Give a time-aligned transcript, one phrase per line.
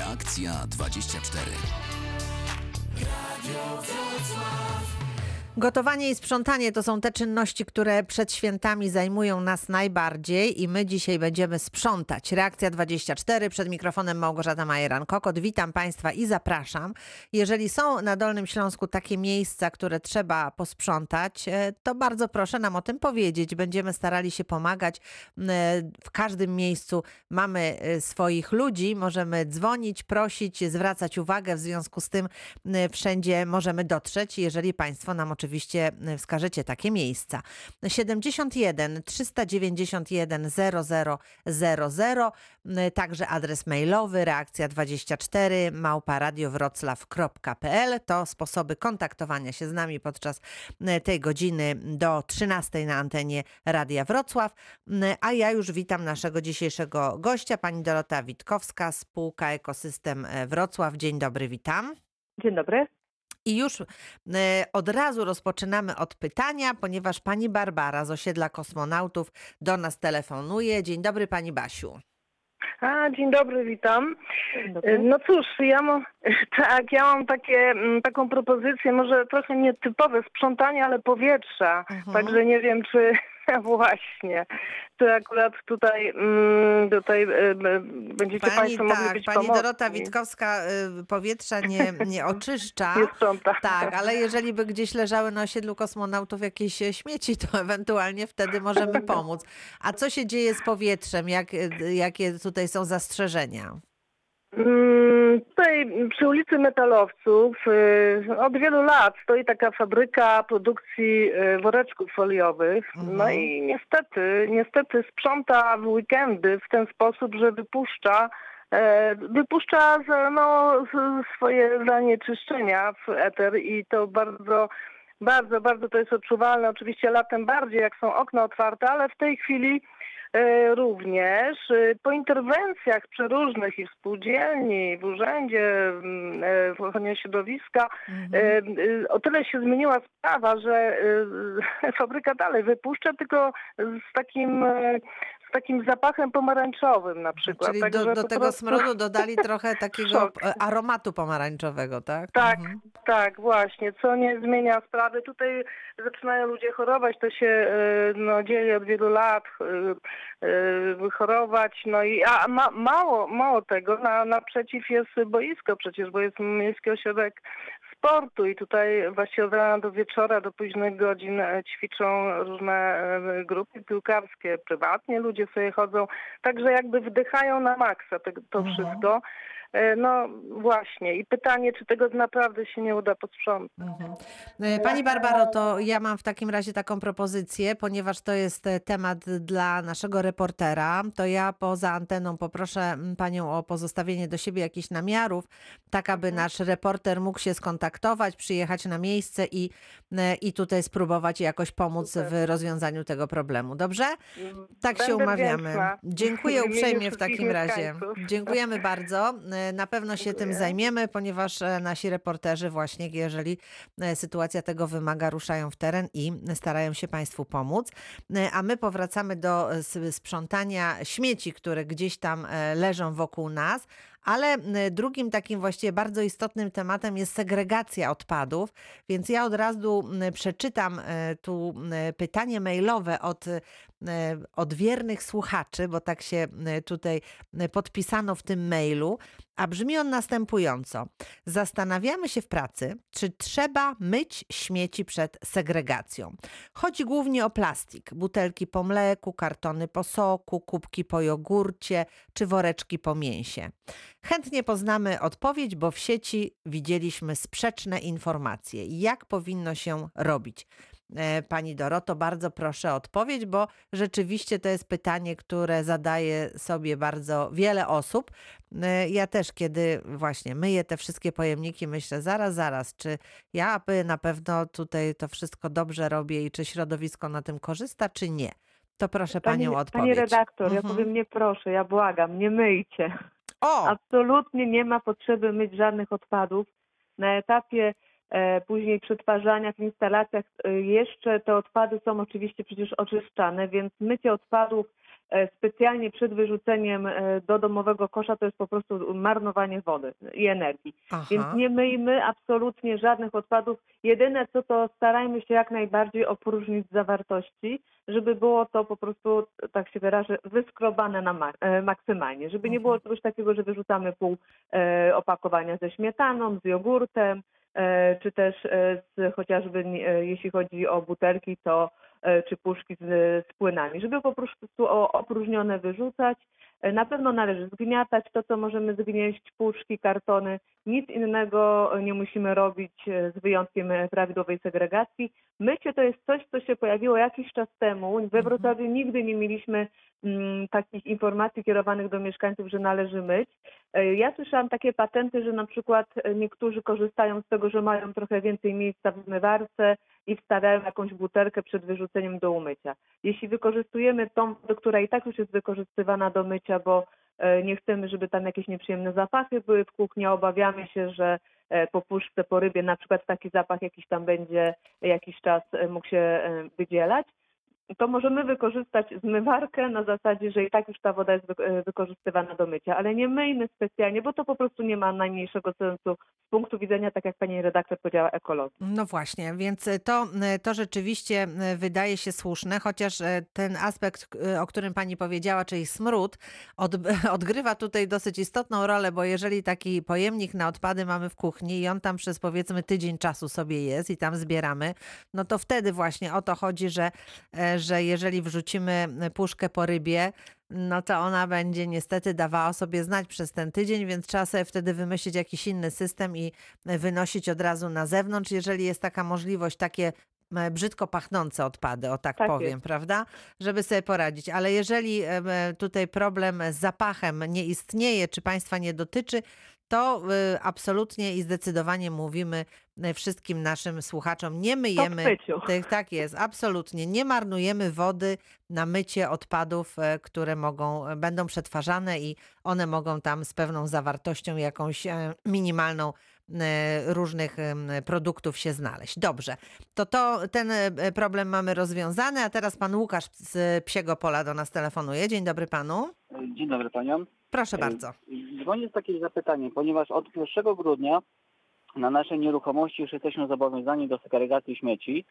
[0.00, 1.50] Reakcja 24.
[5.56, 10.86] Gotowanie i sprzątanie to są te czynności, które przed świętami zajmują nas najbardziej i my
[10.86, 12.32] dzisiaj będziemy sprzątać.
[12.32, 15.38] Reakcja 24 przed mikrofonem Małgorzata Majeran-Kokot.
[15.38, 16.94] Witam Państwa i zapraszam.
[17.32, 22.76] Jeżeli są na Dolnym Śląsku takie miejsca, które trzeba posprzątać, e, to bardzo proszę nam
[22.76, 23.54] o tym powiedzieć.
[23.54, 24.96] Będziemy starali się pomagać.
[24.96, 31.56] E, W każdym miejscu mamy e, swoich ludzi, możemy dzwonić, prosić, zwracać uwagę.
[31.56, 32.28] W związku z tym
[32.92, 37.42] wszędzie możemy dotrzeć, jeżeli Państwo nam oczywiście wskażecie takie miejsca.
[37.88, 41.18] 71 391 0000,
[42.94, 50.40] także adres mailowy reakcja 24 małparadiowroclaw.pl to sposoby kontaktowania się z nami podczas
[51.04, 54.54] tej godziny do 13 na antenie Radia Wrocław.
[55.20, 60.96] A ja już witam naszego dzisiejszego gościa, pani Dorota Witkowska, spółka Ekosystem Wrocław.
[60.96, 61.94] Dzień dobry, witam.
[62.42, 62.99] Dzień dobry.
[63.50, 63.84] I już e,
[64.72, 70.82] od razu rozpoczynamy od pytania, ponieważ pani Barbara z osiedla kosmonautów do nas telefonuje.
[70.82, 72.00] Dzień dobry, pani Basiu.
[72.80, 74.16] A, dzień dobry, witam.
[74.54, 74.98] Dzień dobry.
[74.98, 76.04] No cóż, ja mam,
[76.56, 81.84] tak, ja mam takie, mm, taką propozycję, może trochę nietypowe sprzątanie, ale powietrza.
[81.90, 82.12] Mhm.
[82.12, 83.12] Także nie wiem, czy
[83.76, 84.46] właśnie,
[84.98, 87.54] czy akurat tutaj, mm, tutaj e,
[88.14, 89.62] będziecie Pani, Państwo mogli tak, być pani pomocni.
[89.62, 90.62] Dorota Witkowska
[91.00, 92.94] y, powietrza nie, nie oczyszcza.
[93.14, 93.54] Sprząta.
[93.62, 98.60] Tak, ale jeżeli by gdzieś leżały na osiedlu kosmonautów jakieś e, śmieci, to ewentualnie wtedy
[98.60, 99.44] możemy pomóc.
[99.80, 101.28] A co się dzieje z powietrzem?
[101.28, 103.80] Jak, y, jakie tutaj są zastrzeżenia?
[104.56, 112.12] Mm, Tutaj przy ulicy Metalowców y, od wielu lat stoi taka fabryka produkcji y, woreczków
[112.12, 112.84] foliowych.
[112.96, 113.16] Mhm.
[113.16, 118.30] No i niestety, niestety sprząta w weekendy w ten sposób, że wypuszcza
[118.70, 119.98] e, wypuszcza
[120.32, 120.72] no,
[121.36, 124.68] swoje zanieczyszczenia w eter i to bardzo
[125.20, 126.68] bardzo, bardzo to jest odczuwalne.
[126.68, 129.82] Oczywiście latem bardziej, jak są okna otwarte, ale w tej chwili
[130.74, 137.88] również e, po interwencjach przeróżnych i w spółdzielni, w urzędzie, mm, e, w ochronie środowiska,
[138.08, 138.30] Mhm.
[138.34, 140.98] e, e, o tyle się zmieniła sprawa, że
[141.86, 144.98] e, fabryka dalej wypuszcza, tylko z takim, e,
[145.50, 147.70] z takim zapachem pomarańczowym na przykład.
[147.70, 152.30] Czyli Także do, do tego prostu- smrodu dodali trochę takiego e, aromatu pomarańczowego, tak?
[152.32, 152.80] Tak, Mhm.
[153.06, 155.22] tak, właśnie, co nie zmienia sprawy.
[155.22, 155.64] Tutaj
[156.04, 159.44] zaczynają ludzie chorować, to się e, no, dzieje od wielu lat,
[160.42, 166.20] e, chorować, no i a ma, mało, mało tego, na, naprzeciw jest boisko przecież, bo
[166.20, 167.42] jest Miejski Ośrodek
[168.04, 173.44] Sportu i tutaj właśnie od rana do wieczora, do późnych godzin e, ćwiczą różne e,
[173.44, 176.06] grupy piłkarskie, prywatnie ludzie sobie chodzą,
[176.42, 178.74] także jakby wdychają na maksa te, to Mhm.
[178.74, 179.20] wszystko.
[179.72, 180.28] E, No
[180.60, 183.88] właśnie i pytanie, czy tego naprawdę się nie uda posprzątać.
[183.88, 184.14] Mhm.
[184.60, 188.80] E, Pani Barbaro, to ja mam w takim razie taką propozycję, ponieważ to jest e,
[188.80, 194.90] temat dla naszego reportera, to ja poza anteną poproszę panią o pozostawienie do siebie jakichś
[194.90, 195.44] namiarów,
[195.90, 199.70] tak aby nasz reporter mógł się skontaktować, przyjechać na miejsce i,
[200.40, 203.76] i tutaj spróbować jakoś pomóc w rozwiązaniu tego problemu.
[203.76, 204.04] Dobrze?
[204.80, 205.62] Tak się Będę umawiamy.
[205.62, 205.98] wdzięczna.
[206.04, 207.94] Dziękuję uprzejmie w takim razie.
[208.26, 209.34] Dziękujemy bardzo.
[209.68, 210.58] E, Na pewno się tym Dziękuję.
[210.58, 213.58] zajmiemy, ponieważ e, nasi reporterzy właśnie, jeżeli
[214.00, 217.88] e, sytuacja tego wymaga, ruszają w teren i starają się Państwu pomóc.
[218.52, 219.68] A my powracamy do
[220.10, 223.86] sprzątania śmieci, które gdzieś tam leżą wokół nas.
[224.22, 224.56] Ale
[224.90, 228.72] drugim takim właściwie bardzo istotnym tematem jest segregacja odpadów,
[229.08, 231.74] więc ja od razu przeczytam e, tu
[232.16, 233.44] pytanie mailowe od,
[234.56, 236.48] od wiernych słuchaczy, bo tak się
[236.84, 237.20] tutaj
[237.72, 239.18] podpisano w tym mailu,
[239.56, 241.06] a brzmi on następująco.
[241.46, 246.36] Zastanawiamy się w pracy, czy trzeba myć śmieci przed segregacją.
[246.72, 252.98] Chodzi głównie o plastik, butelki po mleku, kartony po soku, kubki po jogurcie czy woreczki
[252.98, 253.70] po mięsie.
[254.24, 258.84] Chętnie poznamy odpowiedź, bo w sieci widzieliśmy sprzeczne informacje.
[258.86, 260.66] Jak powinno się robić?
[261.16, 266.96] E, Pani Doroto, bardzo proszę o odpowiedź, bo rzeczywiście to jest pytanie, które zadaje sobie
[266.96, 268.30] bardzo wiele osób.
[268.82, 273.18] E, Ja też, kiedy właśnie myję te wszystkie pojemniki, myślę, zaraz, zaraz, czy
[273.52, 278.08] ja by na pewno tutaj to wszystko dobrze robię i czy środowisko na tym korzysta,
[278.08, 278.52] czy nie?
[278.96, 280.16] To proszę Panią o Pani odpowiedź.
[280.18, 280.94] redaktor, ja Mhm.
[280.96, 283.18] powiem nie proszę, ja błagam, nie myjcie.
[283.60, 283.88] O!
[283.88, 286.66] Absolutnie nie ma potrzeby myć żadnych odpadów.
[287.18, 287.94] Na etapie
[288.30, 294.32] e, później przetwarzania w instalacjach e, jeszcze te odpady są oczywiście przecież oczyszczane, więc mycie
[294.32, 294.86] odpadów
[295.56, 300.94] specjalnie przed wyrzuceniem e, do domowego kosza to jest po prostu marnowanie wody i energii.
[301.30, 301.56] Więc Aha.
[301.56, 303.78] nie myjmy absolutnie żadnych odpadów.
[304.02, 309.88] Jedyne co to starajmy się jak najbardziej opróżnić zawartości, żeby było to po prostu, tak
[309.88, 312.50] się wyrażę, wyskrobane na e, maksymalnie.
[312.50, 313.02] Żeby nie było Mhm.
[313.02, 314.36] czegoś takiego, że wyrzucamy pół
[314.72, 317.42] e, opakowania ze śmietaną, z jogurtem,
[317.74, 322.09] e, czy też e, z, chociażby e, jeśli chodzi o butelki, to e,
[322.48, 323.06] czy puszki z,
[323.46, 324.66] z płynami, żeby po prostu
[325.12, 326.38] opróżnione wyrzucać.
[326.82, 330.60] E, Na pewno należy zgniatać to, co możemy zgnieść, puszki, kartony.
[330.86, 335.32] Nic innego nie musimy robić e, z wyjątkiem e, prawidłowej segregacji.
[335.60, 338.16] Mycie to jest coś, co się pojawiło jakiś czas temu.
[338.16, 338.44] We Mhm.
[338.44, 339.86] Wrocławiu nigdy nie mieliśmy
[340.24, 343.50] mm, takich informacji kierowanych do mieszkańców, że należy myć.
[343.92, 348.14] E, Ja słyszałam takie patenty, że na przykład e, niektórzy korzystają z tego, że mają
[348.14, 349.96] trochę więcej miejsca w zmywarce
[350.26, 352.94] i wstawiają jakąś butelkę przed wyrzuceniem do umycia.
[353.22, 357.06] Jeśli wykorzystujemy tą która i tak już jest wykorzystywana do mycia, bo
[357.38, 361.38] e, nie chcemy, żeby tam jakieś nieprzyjemne zapachy były w kuchni, obawiamy się, że
[361.70, 365.88] e, po puszce, po rybie na przykład taki zapach jakiś tam będzie jakiś czas e,
[365.88, 366.40] mógł się
[366.78, 367.26] wydzielać,
[367.98, 372.54] to możemy wykorzystać zmywarkę na zasadzie, że i tak już ta woda jest e, wykorzystywana
[372.54, 376.16] do mycia, ale nie myjmy specjalnie, bo to po prostu nie ma najmniejszego sensu
[376.46, 378.76] z punktu widzenia, tak jak pani redaktor powiedziała, ekologii.
[378.80, 380.26] No właśnie, więc to,
[380.62, 381.46] to rzeczywiście
[381.76, 386.38] wydaje się słuszne, chociaż e, ten aspekt, e, o którym pani powiedziała, czyli smród,
[386.76, 386.94] od,
[387.36, 391.88] odgrywa tutaj dosyć istotną rolę, bo jeżeli taki pojemnik na odpady mamy w kuchni i
[391.88, 394.94] on tam przez powiedzmy tydzień czasu sobie jest i tam zbieramy,
[395.34, 397.10] no to wtedy właśnie o to chodzi, że,
[397.52, 400.32] e, że jeżeli wrzucimy puszkę po rybie,
[400.70, 404.64] no to ona będzie niestety dawała o sobie znać przez ten tydzień, więc trzeba sobie
[404.64, 406.52] wtedy wymyślić jakiś inny system i
[406.84, 410.12] wynosić od razu na zewnątrz, jeżeli jest taka możliwość, takie
[410.70, 412.82] brzydko pachnące odpady, o tak, Tak powiem, jest.
[412.82, 413.26] prawda?
[413.60, 414.48] Żeby sobie poradzić.
[414.48, 415.22] Ale jeżeli
[415.78, 419.42] tutaj problem z zapachem nie istnieje, czy państwa nie dotyczy,
[419.90, 420.22] to
[420.54, 422.64] y, absolutnie i zdecydowanie mówimy
[423.04, 425.60] y, wszystkim naszym słuchaczom, nie myjemy myciu.
[425.66, 428.38] tych, tak jest, absolutnie, nie marnujemy wody
[428.70, 433.86] na mycie odpadów, e, które mogą, e, będą przetwarzane i one mogą tam z pewną
[433.86, 436.12] zawartością jakąś e, minimalną
[437.06, 437.56] różnych
[438.04, 439.18] produktów się znaleźć.
[439.18, 439.56] Dobrze,
[439.94, 440.72] to, to ten
[441.14, 445.28] problem mamy rozwiązany, a teraz pan Łukasz z Psiego Pola do nas telefonuje.
[445.28, 446.10] Dzień dobry panu.
[446.56, 447.26] Dzień dobry paniom.
[447.50, 448.12] Proszę bardzo.
[448.62, 450.24] Dzwonię z takim zapytaniem, ponieważ od
[450.56, 451.18] 1 grudnia
[451.96, 455.24] na naszej nieruchomości już jesteśmy zobowiązani do segregacji śmieci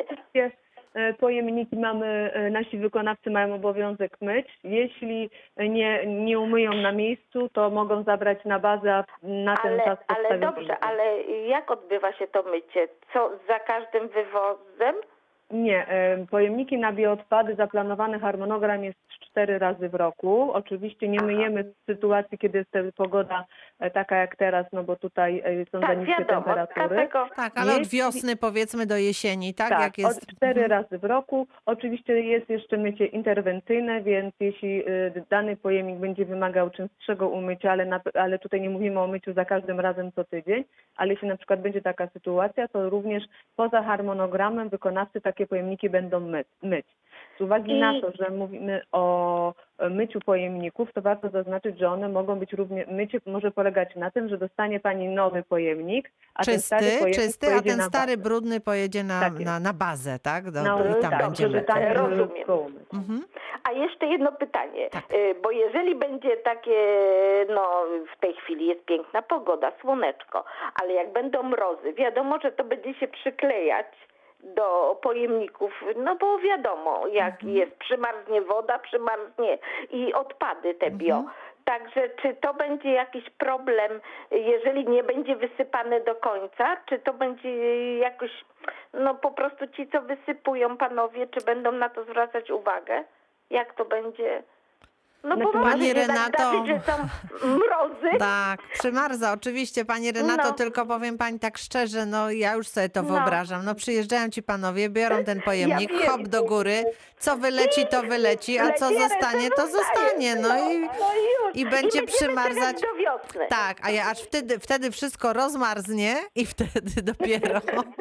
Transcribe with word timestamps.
E, 0.95 1.15
pojemniki 1.15 1.77
mamy, 1.77 2.31
e, 2.35 2.51
nasi 2.51 2.79
wykonawcy 2.79 3.31
mają 3.31 3.55
obowiązek 3.55 4.21
myć. 4.21 4.47
Jeśli 4.65 5.31
nie, 5.57 6.07
nie 6.07 6.39
umyją 6.39 6.73
na 6.73 6.93
miejscu, 6.93 7.49
to 7.49 7.71
mogą 7.71 8.03
zabrać 8.03 8.45
na 8.45 8.59
bazę, 8.59 8.95
a 8.95 9.05
na 9.23 9.57
ten 9.57 9.73
Ale, 9.73 9.85
czas 9.85 9.99
ale 10.09 10.39
dobrze, 10.39 10.63
inny. 10.63 10.77
ale 10.81 11.23
jak 11.23 11.71
odbywa 11.71 12.13
się 12.13 12.27
to 12.27 12.43
mycie? 12.43 12.89
Co 13.13 13.31
za 13.49 13.59
każdym 13.59 14.09
wywozem? 14.09 14.95
Nie, 15.51 15.89
e, 15.89 16.27
pojemniki 16.31 16.79
na 16.79 16.93
bioodpady 16.93 17.55
zaplanowany 17.55 18.21
harmonogram 18.21 18.85
jest 18.85 18.99
cztery 19.33 19.59
razy 19.59 19.89
w 19.89 19.95
roku. 19.95 20.53
Oczywiście 20.53 21.09
nie 21.09 21.21
myjemy 21.21 21.65
w 21.65 21.75
sytuacji, 21.87 22.39
kiedy 22.39 22.59
jest 22.59 22.97
pogoda 22.97 23.45
taka 23.91 24.17
jak 24.17 24.37
teraz, 24.37 24.67
no 24.73 24.85
bo 24.85 24.97
tutaj 24.97 25.43
e, 25.45 25.65
są 25.73 25.81
za 25.81 25.87
Tak, 25.87 25.99
niskie 25.99 26.15
wiadomo. 26.19 26.43
temperatury. 26.43 27.09
Tak, 27.37 27.53
ale 27.59 27.77
od 27.77 27.87
wiosny 27.87 28.37
powiedzmy 28.37 28.87
do 28.87 28.97
jesieni, 28.97 29.55
tak? 29.55 29.69
Tak, 29.69 29.81
Jak 29.81 29.99
jest... 29.99 30.23
od 30.23 30.37
cztery 30.37 30.69
razy 30.69 30.99
w 30.99 31.05
roku. 31.05 31.47
Oczywiście 31.67 32.21
jest 32.21 32.51
jeszcze 32.51 32.77
mycie 32.77 33.07
interwencyjne, 33.07 34.03
więc 34.03 34.35
jeśli 34.41 34.89
y, 34.89 35.25
dany 35.31 35.57
pojemnik 35.57 35.99
będzie 35.99 36.25
wymagał 36.25 36.71
częstszego 36.71 37.29
umycia, 37.29 37.71
ale, 37.73 37.87
na, 37.87 38.01
ale 38.15 38.39
tutaj 38.39 38.61
nie 38.61 38.71
mówimy 38.71 39.01
o 39.01 39.07
myciu 39.07 39.33
za 39.33 39.45
każdym 39.45 39.81
razem 39.81 40.13
co 40.13 40.25
tydzień, 40.25 40.65
ale 40.97 41.13
jeśli 41.13 41.29
na 41.29 41.37
przykład 41.37 41.61
będzie 41.61 41.83
taka 41.83 42.09
sytuacja, 42.09 42.69
to 42.69 42.91
również 42.91 43.25
poza 43.57 43.83
harmonogramem 43.83 44.69
wykonawcy 44.69 45.21
takie 45.21 45.47
pojemniki 45.47 45.91
będą 45.91 46.21
my, 46.21 46.45
myć. 46.63 46.87
Z 47.43 47.45
uwagi 47.45 47.73
I- 47.73 47.81
na 47.81 48.01
to, 48.01 48.11
że 48.19 48.31
mówimy 48.31 48.81
o 48.93 49.55
e, 49.79 49.89
myciu 49.91 50.21
pojemników, 50.21 50.93
to 50.93 51.03
warto 51.03 51.29
zaznaczyć, 51.29 51.79
że 51.79 51.89
one 51.89 52.09
mogą 52.09 52.39
być 52.39 52.53
również, 52.53 52.89
mycie 52.89 53.21
może 53.27 53.51
polegać 53.51 53.97
na 53.97 54.11
tym, 54.11 54.29
że 54.29 54.39
dostanie 54.39 54.81
Pani 54.81 55.09
nowy 55.09 55.43
pojemnik, 55.43 56.11
a 56.35 56.45
ten 56.45 56.61
stary 56.61 56.83
Czysty, 56.83 56.99
pojemnik 56.99 57.21
czysty, 57.21 57.47
a 57.55 57.63
ten 57.63 57.81
stary 57.83 58.17
bazę. 58.17 58.29
brudny 58.29 58.61
pojedzie 58.61 59.05
na, 59.05 59.21
Tak 59.21 59.39
na, 59.41 59.61
na 59.61 59.73
bazę, 59.73 60.19
tak? 60.19 60.51
Do, 60.51 60.63
No, 60.63 60.79
I 60.99 61.03
tam 61.03 61.11
tak, 61.11 61.23
będzie 61.23 61.61
tam 61.61 61.83
Rozumiem. 61.93 62.47
Mhm. 62.95 63.23
A 63.69 63.73
jeszcze 63.73 64.07
jedno 64.07 64.33
pytanie, 64.33 64.91
Tak. 64.91 65.03
Y, 65.15 65.35
bo 65.43 65.51
jeżeli 65.51 65.95
będzie 65.95 66.37
takie, 66.37 66.79
no 67.55 67.63
w 68.17 68.21
tej 68.21 68.35
chwili 68.35 68.67
jest 68.67 68.85
piękna 68.85 69.23
pogoda, 69.23 69.73
słoneczko, 69.81 70.45
ale 70.83 70.93
jak 70.93 71.13
będą 71.13 71.43
mrozy, 71.43 71.93
wiadomo, 71.93 72.39
że 72.43 72.53
to 72.53 72.65
będzie 72.65 72.95
się 72.95 73.09
przyklejać 73.09 73.87
do 74.43 74.99
pojemników, 75.03 75.85
no 75.97 76.17
bo 76.17 76.39
wiadomo, 76.39 77.07
jak 77.07 77.35
Mhm. 77.35 77.53
jest, 77.53 77.77
przymarznie 77.79 78.43
woda, 78.43 78.79
przymarznie 78.79 79.59
i 79.91 80.13
odpady 80.15 80.75
te 80.75 80.91
bio. 80.91 81.17
Mhm. 81.17 81.35
Także 81.65 82.09
czy 82.09 82.35
to 82.35 82.55
będzie 82.55 82.93
jakiś 82.93 83.31
problem, 83.31 84.01
jeżeli 84.31 84.87
nie 84.89 85.03
będzie 85.03 85.37
wysypane 85.37 86.01
do 86.01 86.15
końca, 86.15 86.77
czy 86.87 86.99
to 86.99 87.13
będzie 87.13 87.99
jakoś, 87.99 88.31
no 88.93 89.15
po 89.15 89.31
prostu 89.31 89.67
ci, 89.67 89.89
co 89.89 90.03
wysypują 90.03 90.77
panowie, 90.77 91.27
czy 91.27 91.45
będą 91.45 91.73
na 91.73 91.89
to 91.89 92.05
zwracać 92.05 92.51
uwagę? 92.51 93.05
Jak 93.51 93.75
to 93.75 93.85
będzie? 93.85 94.43
No 95.25 95.37
bo 95.37 95.53
Pani 95.53 95.89
tak 95.89 95.97
Renato- 95.97 96.29
zdarzyć, 96.51 96.67
że 96.67 96.81
są 96.93 97.09
mrozy. 97.49 98.19
Tak, 98.19 98.61
przymarza 98.79 99.33
oczywiście. 99.33 99.85
Pani 99.85 100.13
Renato, 100.13 100.43
No. 100.49 100.53
tylko 100.53 100.87
powiem 100.87 101.19
Pani 101.19 101.39
tak 101.39 101.59
szczerze, 101.59 102.07
no 102.07 102.31
ja 102.31 102.55
już 102.55 102.69
sobie 102.69 102.89
to 102.89 103.03
No. 103.03 103.09
wyobrażam. 103.09 103.65
No 103.65 103.75
przyjeżdżają 103.75 104.31
Ci 104.31 104.43
Panowie, 104.43 104.89
biorą 104.91 105.25
ten 105.25 105.41
pojemnik, 105.43 105.91
wiem. 105.93 106.09
hop 106.11 106.23
do 106.23 106.45
góry, 106.45 106.85
co 107.19 107.37
wyleci, 107.37 107.87
to 107.91 108.03
wyleci, 108.03 108.59
a 108.59 108.73
co 108.73 108.89
zostanie, 108.89 109.51
to 109.51 109.67
zostanie. 109.67 110.37
No 110.37 110.71
i, 110.71 110.79
no 110.79 110.87
już. 111.15 111.55
i 111.57 111.67
będzie 111.67 112.03
przymarzać. 112.03 112.77
Tak, 113.49 113.79
a 113.83 113.91
ja 113.91 114.11
aż 114.11 114.21
wtedy, 114.23 114.59
wtedy 114.59 114.91
wszystko 114.91 115.33
rozmarznie 115.33 116.17
i 116.35 116.47
wtedy 116.55 117.03
dopiero 117.03 117.61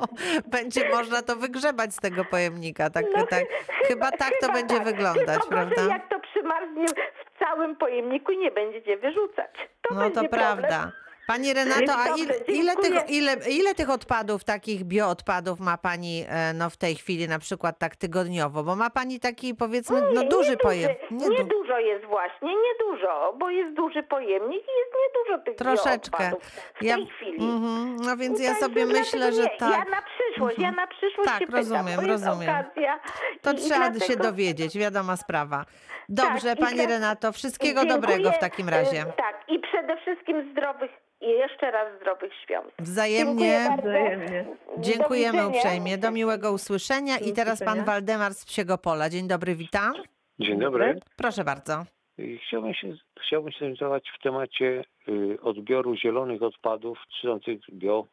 będzie 0.45 0.89
można 0.89 1.21
to 1.21 1.35
wygrzebać 1.35 1.93
z 1.95 1.99
tego 1.99 2.25
pojemnika. 2.25 2.89
Tak, 2.89 3.05
No, 3.17 3.27
tak. 3.27 3.43
Chyba 3.87 4.11
tak 4.11 4.31
to 4.41 4.51
będzie 4.53 4.75
tak. 4.75 4.83
wyglądać, 4.83 5.41
prawda? 5.49 5.81
Jak 5.81 6.09
to 6.09 6.19
przymarznie 6.19 6.85
w 7.15 7.39
całym 7.39 7.75
pojemniku 7.75 8.31
nie 8.31 8.51
będziecie 8.51 8.97
wyrzucać. 8.97 9.51
To 9.81 9.93
No 9.95 10.09
to 10.09 10.23
problem. 10.29 10.91
Pani 11.27 11.53
Renato, 11.53 11.93
a 11.97 12.15
ile, 12.17 12.35
ile, 12.47 12.75
tych, 12.75 13.09
ile, 13.09 13.35
ile 13.49 13.75
tych 13.75 13.89
odpadów, 13.89 14.43
takich 14.43 14.83
bioodpadów 14.83 15.59
ma 15.59 15.77
Pani 15.77 16.25
e, 16.29 16.53
no, 16.53 16.69
w 16.69 16.77
tej 16.77 16.95
chwili 16.95 17.27
na 17.27 17.39
przykład 17.39 17.79
tak 17.79 17.95
tygodniowo? 17.95 18.63
Bo 18.63 18.75
ma 18.75 18.89
Pani 18.89 19.19
taki 19.19 19.55
powiedzmy 19.55 20.01
no, 20.13 20.23
duży 20.23 20.57
pojemnik. 20.57 21.11
Nie, 21.11 21.27
du- 21.27 21.43
dużo 21.43 21.79
jest 21.79 22.05
właśnie, 22.05 22.49
nie 22.49 22.73
dużo, 22.79 23.33
bo 23.39 23.49
jest 23.49 23.73
duży 23.75 24.03
pojemnik 24.03 24.61
i 24.63 24.79
jest 24.79 24.91
niedużo 25.03 25.43
tych 25.45 25.55
Troszeczkę. 25.55 26.23
bioodpadów 26.29 26.43
w 26.75 26.83
Ja- 26.83 26.95
tej 26.95 27.07
chwili. 27.07 27.43
Mhm, 27.43 27.95
No 27.95 28.17
więc 28.17 28.39
ja 28.41 28.47
Także 28.49 28.65
sobie 28.65 28.85
myślę, 28.85 29.33
że 29.33 29.41
nie. 29.43 29.49
tak. 29.49 29.71
Ja 29.71 29.85
na 29.91 30.01
przyszłość, 30.01 30.57
ja 30.59 30.71
na 30.71 30.87
przyszłość 30.87 31.29
Tak, 31.29 31.39
się 31.39 31.45
pytam, 31.45 31.59
rozumiem, 31.59 31.95
bo 31.95 32.01
jest 32.01 32.25
rozumiem. 32.25 32.49
okazja. 32.49 32.99
To 33.41 33.51
i, 33.51 33.55
i 33.55 33.57
trzeba 33.57 33.85
się 33.85 33.91
dlatego- 33.91 34.23
dowiedzieć, 34.23 34.77
wiadoma 34.77 35.17
sprawa. 35.17 35.65
Dobrze, 36.09 36.49
Tak, 36.49 36.59
i 36.59 36.61
Pani 36.61 36.77
tak- 36.77 36.89
Renato, 36.89 37.31
wszystkiego 37.31 37.81
Dziękuję, 37.81 38.01
dobrego 38.01 38.31
w 38.31 38.39
takim 38.39 38.69
razie. 38.69 39.01
y, 39.01 39.13
Tak, 39.17 39.43
i 39.47 39.59
przede 39.59 39.97
wszystkim 39.97 40.51
zdrowych, 40.51 40.91
i 41.21 41.27
jeszcze 41.29 41.71
raz 41.71 41.87
zdrowych 42.01 42.31
świąt. 42.43 42.73
Wzajemnie. 42.79 43.77
Wzajemnie. 43.81 44.45
Dziękujemy 44.77 45.47
uprzejmie. 45.47 45.97
Do 45.97 46.11
miłego 46.11 46.51
usłyszenia. 46.51 47.17
I 47.17 47.33
teraz 47.33 47.63
Pan. 47.63 47.83
Waldemar 47.85 48.33
z 48.33 48.45
Psiego 48.45 48.77
Pola. 48.77 49.09
Dzień 49.09 49.27
dobry, 49.27 49.55
witam. 49.55 49.93
Dzień 50.39 50.59
dobry. 50.59 50.99
Proszę 51.17 51.43
bardzo. 51.43 51.85
Y, 52.19 52.37
Chciałbym 52.47 52.73
się, 52.73 52.93
chciałbym 53.27 53.51
się 53.51 53.59
zorientować 53.59 54.11
w 54.19 54.23
temacie 54.23 54.83
y, 55.09 55.37
odbioru 55.41 55.95
zielonych 55.95 56.43
odpadów 56.43 56.97
trzymających 57.09 57.59
bio 57.73 58.07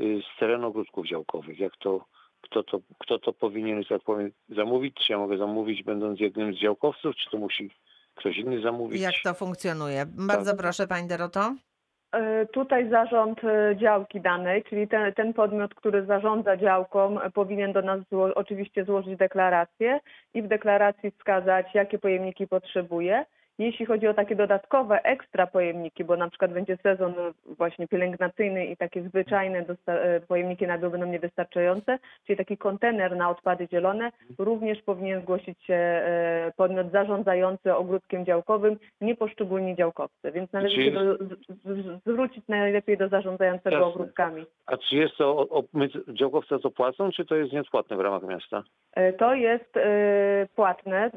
y, 0.00 0.20
z 0.36 0.38
terenu 0.40 0.66
ogródków 0.66 1.06
działkowych. 1.06 1.58
Jak 1.58 1.76
to, 1.76 2.04
kto 2.40 2.62
to, 2.62 2.78
kto 3.00 3.18
to 3.18 3.32
powinien, 3.32 3.82
że 3.82 3.88
tak 3.88 4.02
powiem, 4.02 4.32
zamówić? 4.48 4.94
Czy 5.06 5.12
ja 5.12 5.18
mogę 5.18 5.38
zamówić 5.38 5.82
będąc 5.82 6.20
jednym 6.20 6.54
z 6.54 6.58
działkowców, 6.58 7.16
czy 7.16 7.30
to 7.30 7.36
musi 7.38 7.70
ktoś 8.14 8.36
inny 8.36 8.60
zamówić? 8.62 9.02
Jak 9.02 9.14
to 9.24 9.34
funkcjonuje? 9.34 10.06
Bardzo 10.06 10.50
Tak. 10.50 10.60
proszę, 10.60 10.86
Pani 10.86 11.08
Doroto. 11.08 11.54
E, 12.14 12.46
tutaj 12.46 12.88
zarząd 12.88 13.44
e, 13.44 13.76
działki 13.76 14.20
danej, 14.20 14.62
czyli 14.62 14.88
ten, 14.88 15.12
ten 15.12 15.32
podmiot, 15.32 15.74
który 15.74 16.04
zarządza 16.06 16.56
działką, 16.56 17.20
e, 17.20 17.30
powinien 17.30 17.72
do 17.72 17.82
nas 17.82 18.00
zło- 18.00 18.32
oczywiście 18.34 18.84
złożyć 18.84 19.16
deklarację 19.16 20.00
i 20.34 20.42
w 20.42 20.48
deklaracji 20.48 21.10
wskazać, 21.10 21.74
jakie 21.74 21.98
pojemniki 21.98 22.46
potrzebuje. 22.46 23.24
Jeśli 23.58 23.86
chodzi 23.86 24.08
o 24.08 24.14
takie 24.14 24.36
dodatkowe, 24.36 25.02
ekstra 25.02 25.46
pojemniki, 25.46 26.04
bo 26.04 26.16
na 26.16 26.28
przykład 26.28 26.52
będzie 26.52 26.76
sezon 26.76 27.14
właśnie 27.46 27.88
pielęgnacyjny 27.88 28.66
i 28.66 28.76
takie 28.76 29.02
zwyczajne 29.02 29.64
e, 29.86 30.20
pojemniki 30.20 30.66
na 30.66 30.78
dół 30.78 30.90
będą 30.90 31.06
niewystarczające, 31.06 31.98
czyli 32.26 32.36
taki 32.36 32.56
kontener 32.56 33.16
na 33.16 33.30
odpady 33.30 33.68
zielone, 33.72 34.12
również 34.38 34.82
powinien 34.82 35.22
zgłosić 35.22 35.64
się 35.64 35.74
e, 35.74 36.52
podmiot 36.56 36.90
zarządzający 36.90 37.74
ogródkiem 37.74 38.24
działkowym, 38.24 38.76
nie 39.00 39.16
poszczególni 39.16 39.76
działkowcy. 39.76 40.32
Więc 40.32 40.52
należy 40.52 40.84
się 40.84 40.90
do, 40.90 41.18
zwrócić 42.06 42.48
najlepiej 42.48 42.98
do 42.98 43.08
zarządzającego 43.08 43.76
Jasne. 43.76 43.92
ogródkami. 43.92 44.46
A 44.66 44.76
czy 44.76 44.96
jest 44.96 45.16
to, 45.16 45.36
o, 45.36 45.48
o, 45.58 45.64
działkowcy 46.08 46.58
to 46.62 46.70
płacą, 46.70 47.10
czy 47.10 47.24
to 47.24 47.34
jest 47.34 47.52
nieodpłatne 47.52 47.96
w 47.96 48.00
ramach 48.00 48.22
miasta? 48.22 48.62
E, 48.92 49.12
To 49.12 49.34
jest 49.34 49.76
e, 49.76 50.46
płatne, 50.56 51.10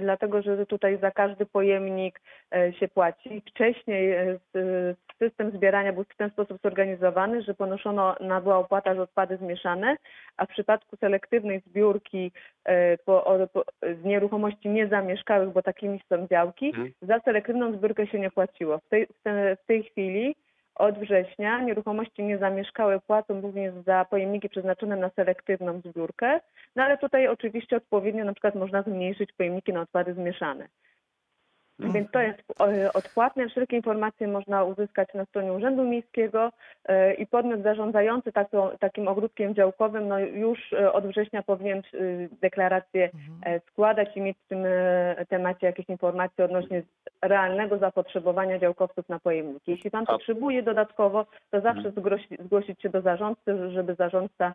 dlatego 0.00 0.42
że 0.42 0.66
tutaj 0.66 0.98
za 0.98 1.10
każdy 1.10 1.46
pojemnik 1.46 1.73
e, 1.80 2.72
się 2.72 2.88
płaci. 2.88 3.42
Wcześniej 3.50 4.12
e, 4.12 4.20
s- 4.54 4.96
system 5.18 5.50
zbierania 5.50 5.92
był 5.92 6.04
w 6.04 6.16
ten 6.16 6.30
sposób 6.30 6.58
zorganizowany, 6.62 7.42
że 7.42 7.54
ponoszono 7.54 8.16
na 8.20 8.40
była 8.40 8.58
opłata 8.58 8.94
za 8.94 9.02
odpady 9.02 9.36
zmieszane, 9.36 9.96
a 10.36 10.46
w 10.46 10.48
przypadku 10.48 10.96
selektywnej 10.96 11.60
zbiórki 11.66 12.32
e, 12.64 12.98
po, 12.98 13.24
o, 13.24 13.46
po, 13.46 13.64
z 14.00 14.04
nieruchomości 14.04 14.68
niezamieszkałych, 14.68 15.50
bo 15.50 15.62
takimi 15.62 16.00
są 16.08 16.26
działki, 16.26 16.66
Mhm. 16.66 16.92
za 17.02 17.20
selektywną 17.20 17.72
zbiórkę 17.72 18.06
się 18.06 18.18
nie 18.18 18.30
płaciło. 18.30 18.78
W 18.78 18.88
tej, 18.88 19.06
w 19.06 19.22
te- 19.22 19.56
w 19.56 19.66
tej 19.66 19.82
chwili 19.82 20.36
od 20.74 20.98
września 20.98 21.58
nieruchomości 21.62 22.22
niezamieszkałe 22.22 23.00
płacą 23.00 23.40
również 23.40 23.74
za 23.86 24.04
pojemniki 24.10 24.48
przeznaczone 24.48 24.96
na 24.96 25.10
selektywną 25.10 25.80
zbiórkę, 25.80 26.40
no 26.76 26.82
ale 26.82 26.98
tutaj 26.98 27.28
oczywiście 27.28 27.76
odpowiednio 27.76 28.24
na 28.24 28.32
przykład 28.32 28.54
można 28.54 28.82
zmniejszyć 28.82 29.32
pojemniki 29.32 29.72
na 29.72 29.80
odpady 29.80 30.14
zmieszane. 30.14 30.68
Więc 31.78 32.10
to 32.10 32.20
jest 32.20 32.42
e, 32.60 32.92
odpłatne. 32.92 33.48
Wszelkie 33.48 33.76
informacje 33.76 34.28
można 34.28 34.64
uzyskać 34.64 35.08
na 35.14 35.24
stronie 35.24 35.52
Urzędu 35.52 35.84
Miejskiego 35.84 36.52
e, 36.84 37.14
i 37.14 37.26
podmiot 37.26 37.62
zarządzający 37.62 38.32
taką, 38.32 38.70
takim 38.80 39.08
ogródkiem 39.08 39.54
działkowym 39.54 40.08
no 40.08 40.18
już 40.18 40.72
e, 40.72 40.92
od 40.92 41.06
września 41.06 41.42
powinien 41.42 41.82
deklarację 42.40 43.10
e, 43.46 43.60
składać 43.60 44.16
i 44.16 44.20
mieć 44.20 44.36
w 44.38 44.48
tym 44.48 44.64
temacie 45.28 45.66
jakieś 45.66 45.88
informacje 45.88 46.44
odnośnie 46.44 46.82
realnego 47.22 47.78
zapotrzebowania 47.78 48.58
działkowców 48.58 49.08
na 49.08 49.18
pojemniki. 49.18 49.70
Jeśli 49.70 49.90
Pan 49.90 50.06
potrzebuje 50.06 50.62
dodatkowo, 50.62 51.26
to 51.50 51.60
zawsze 51.60 51.90
zgłosić, 51.90 52.40
zgłosić 52.44 52.82
się 52.82 52.88
do 52.88 53.00
zarządcy, 53.00 53.70
żeby 53.70 53.94
zarządca 53.94 54.54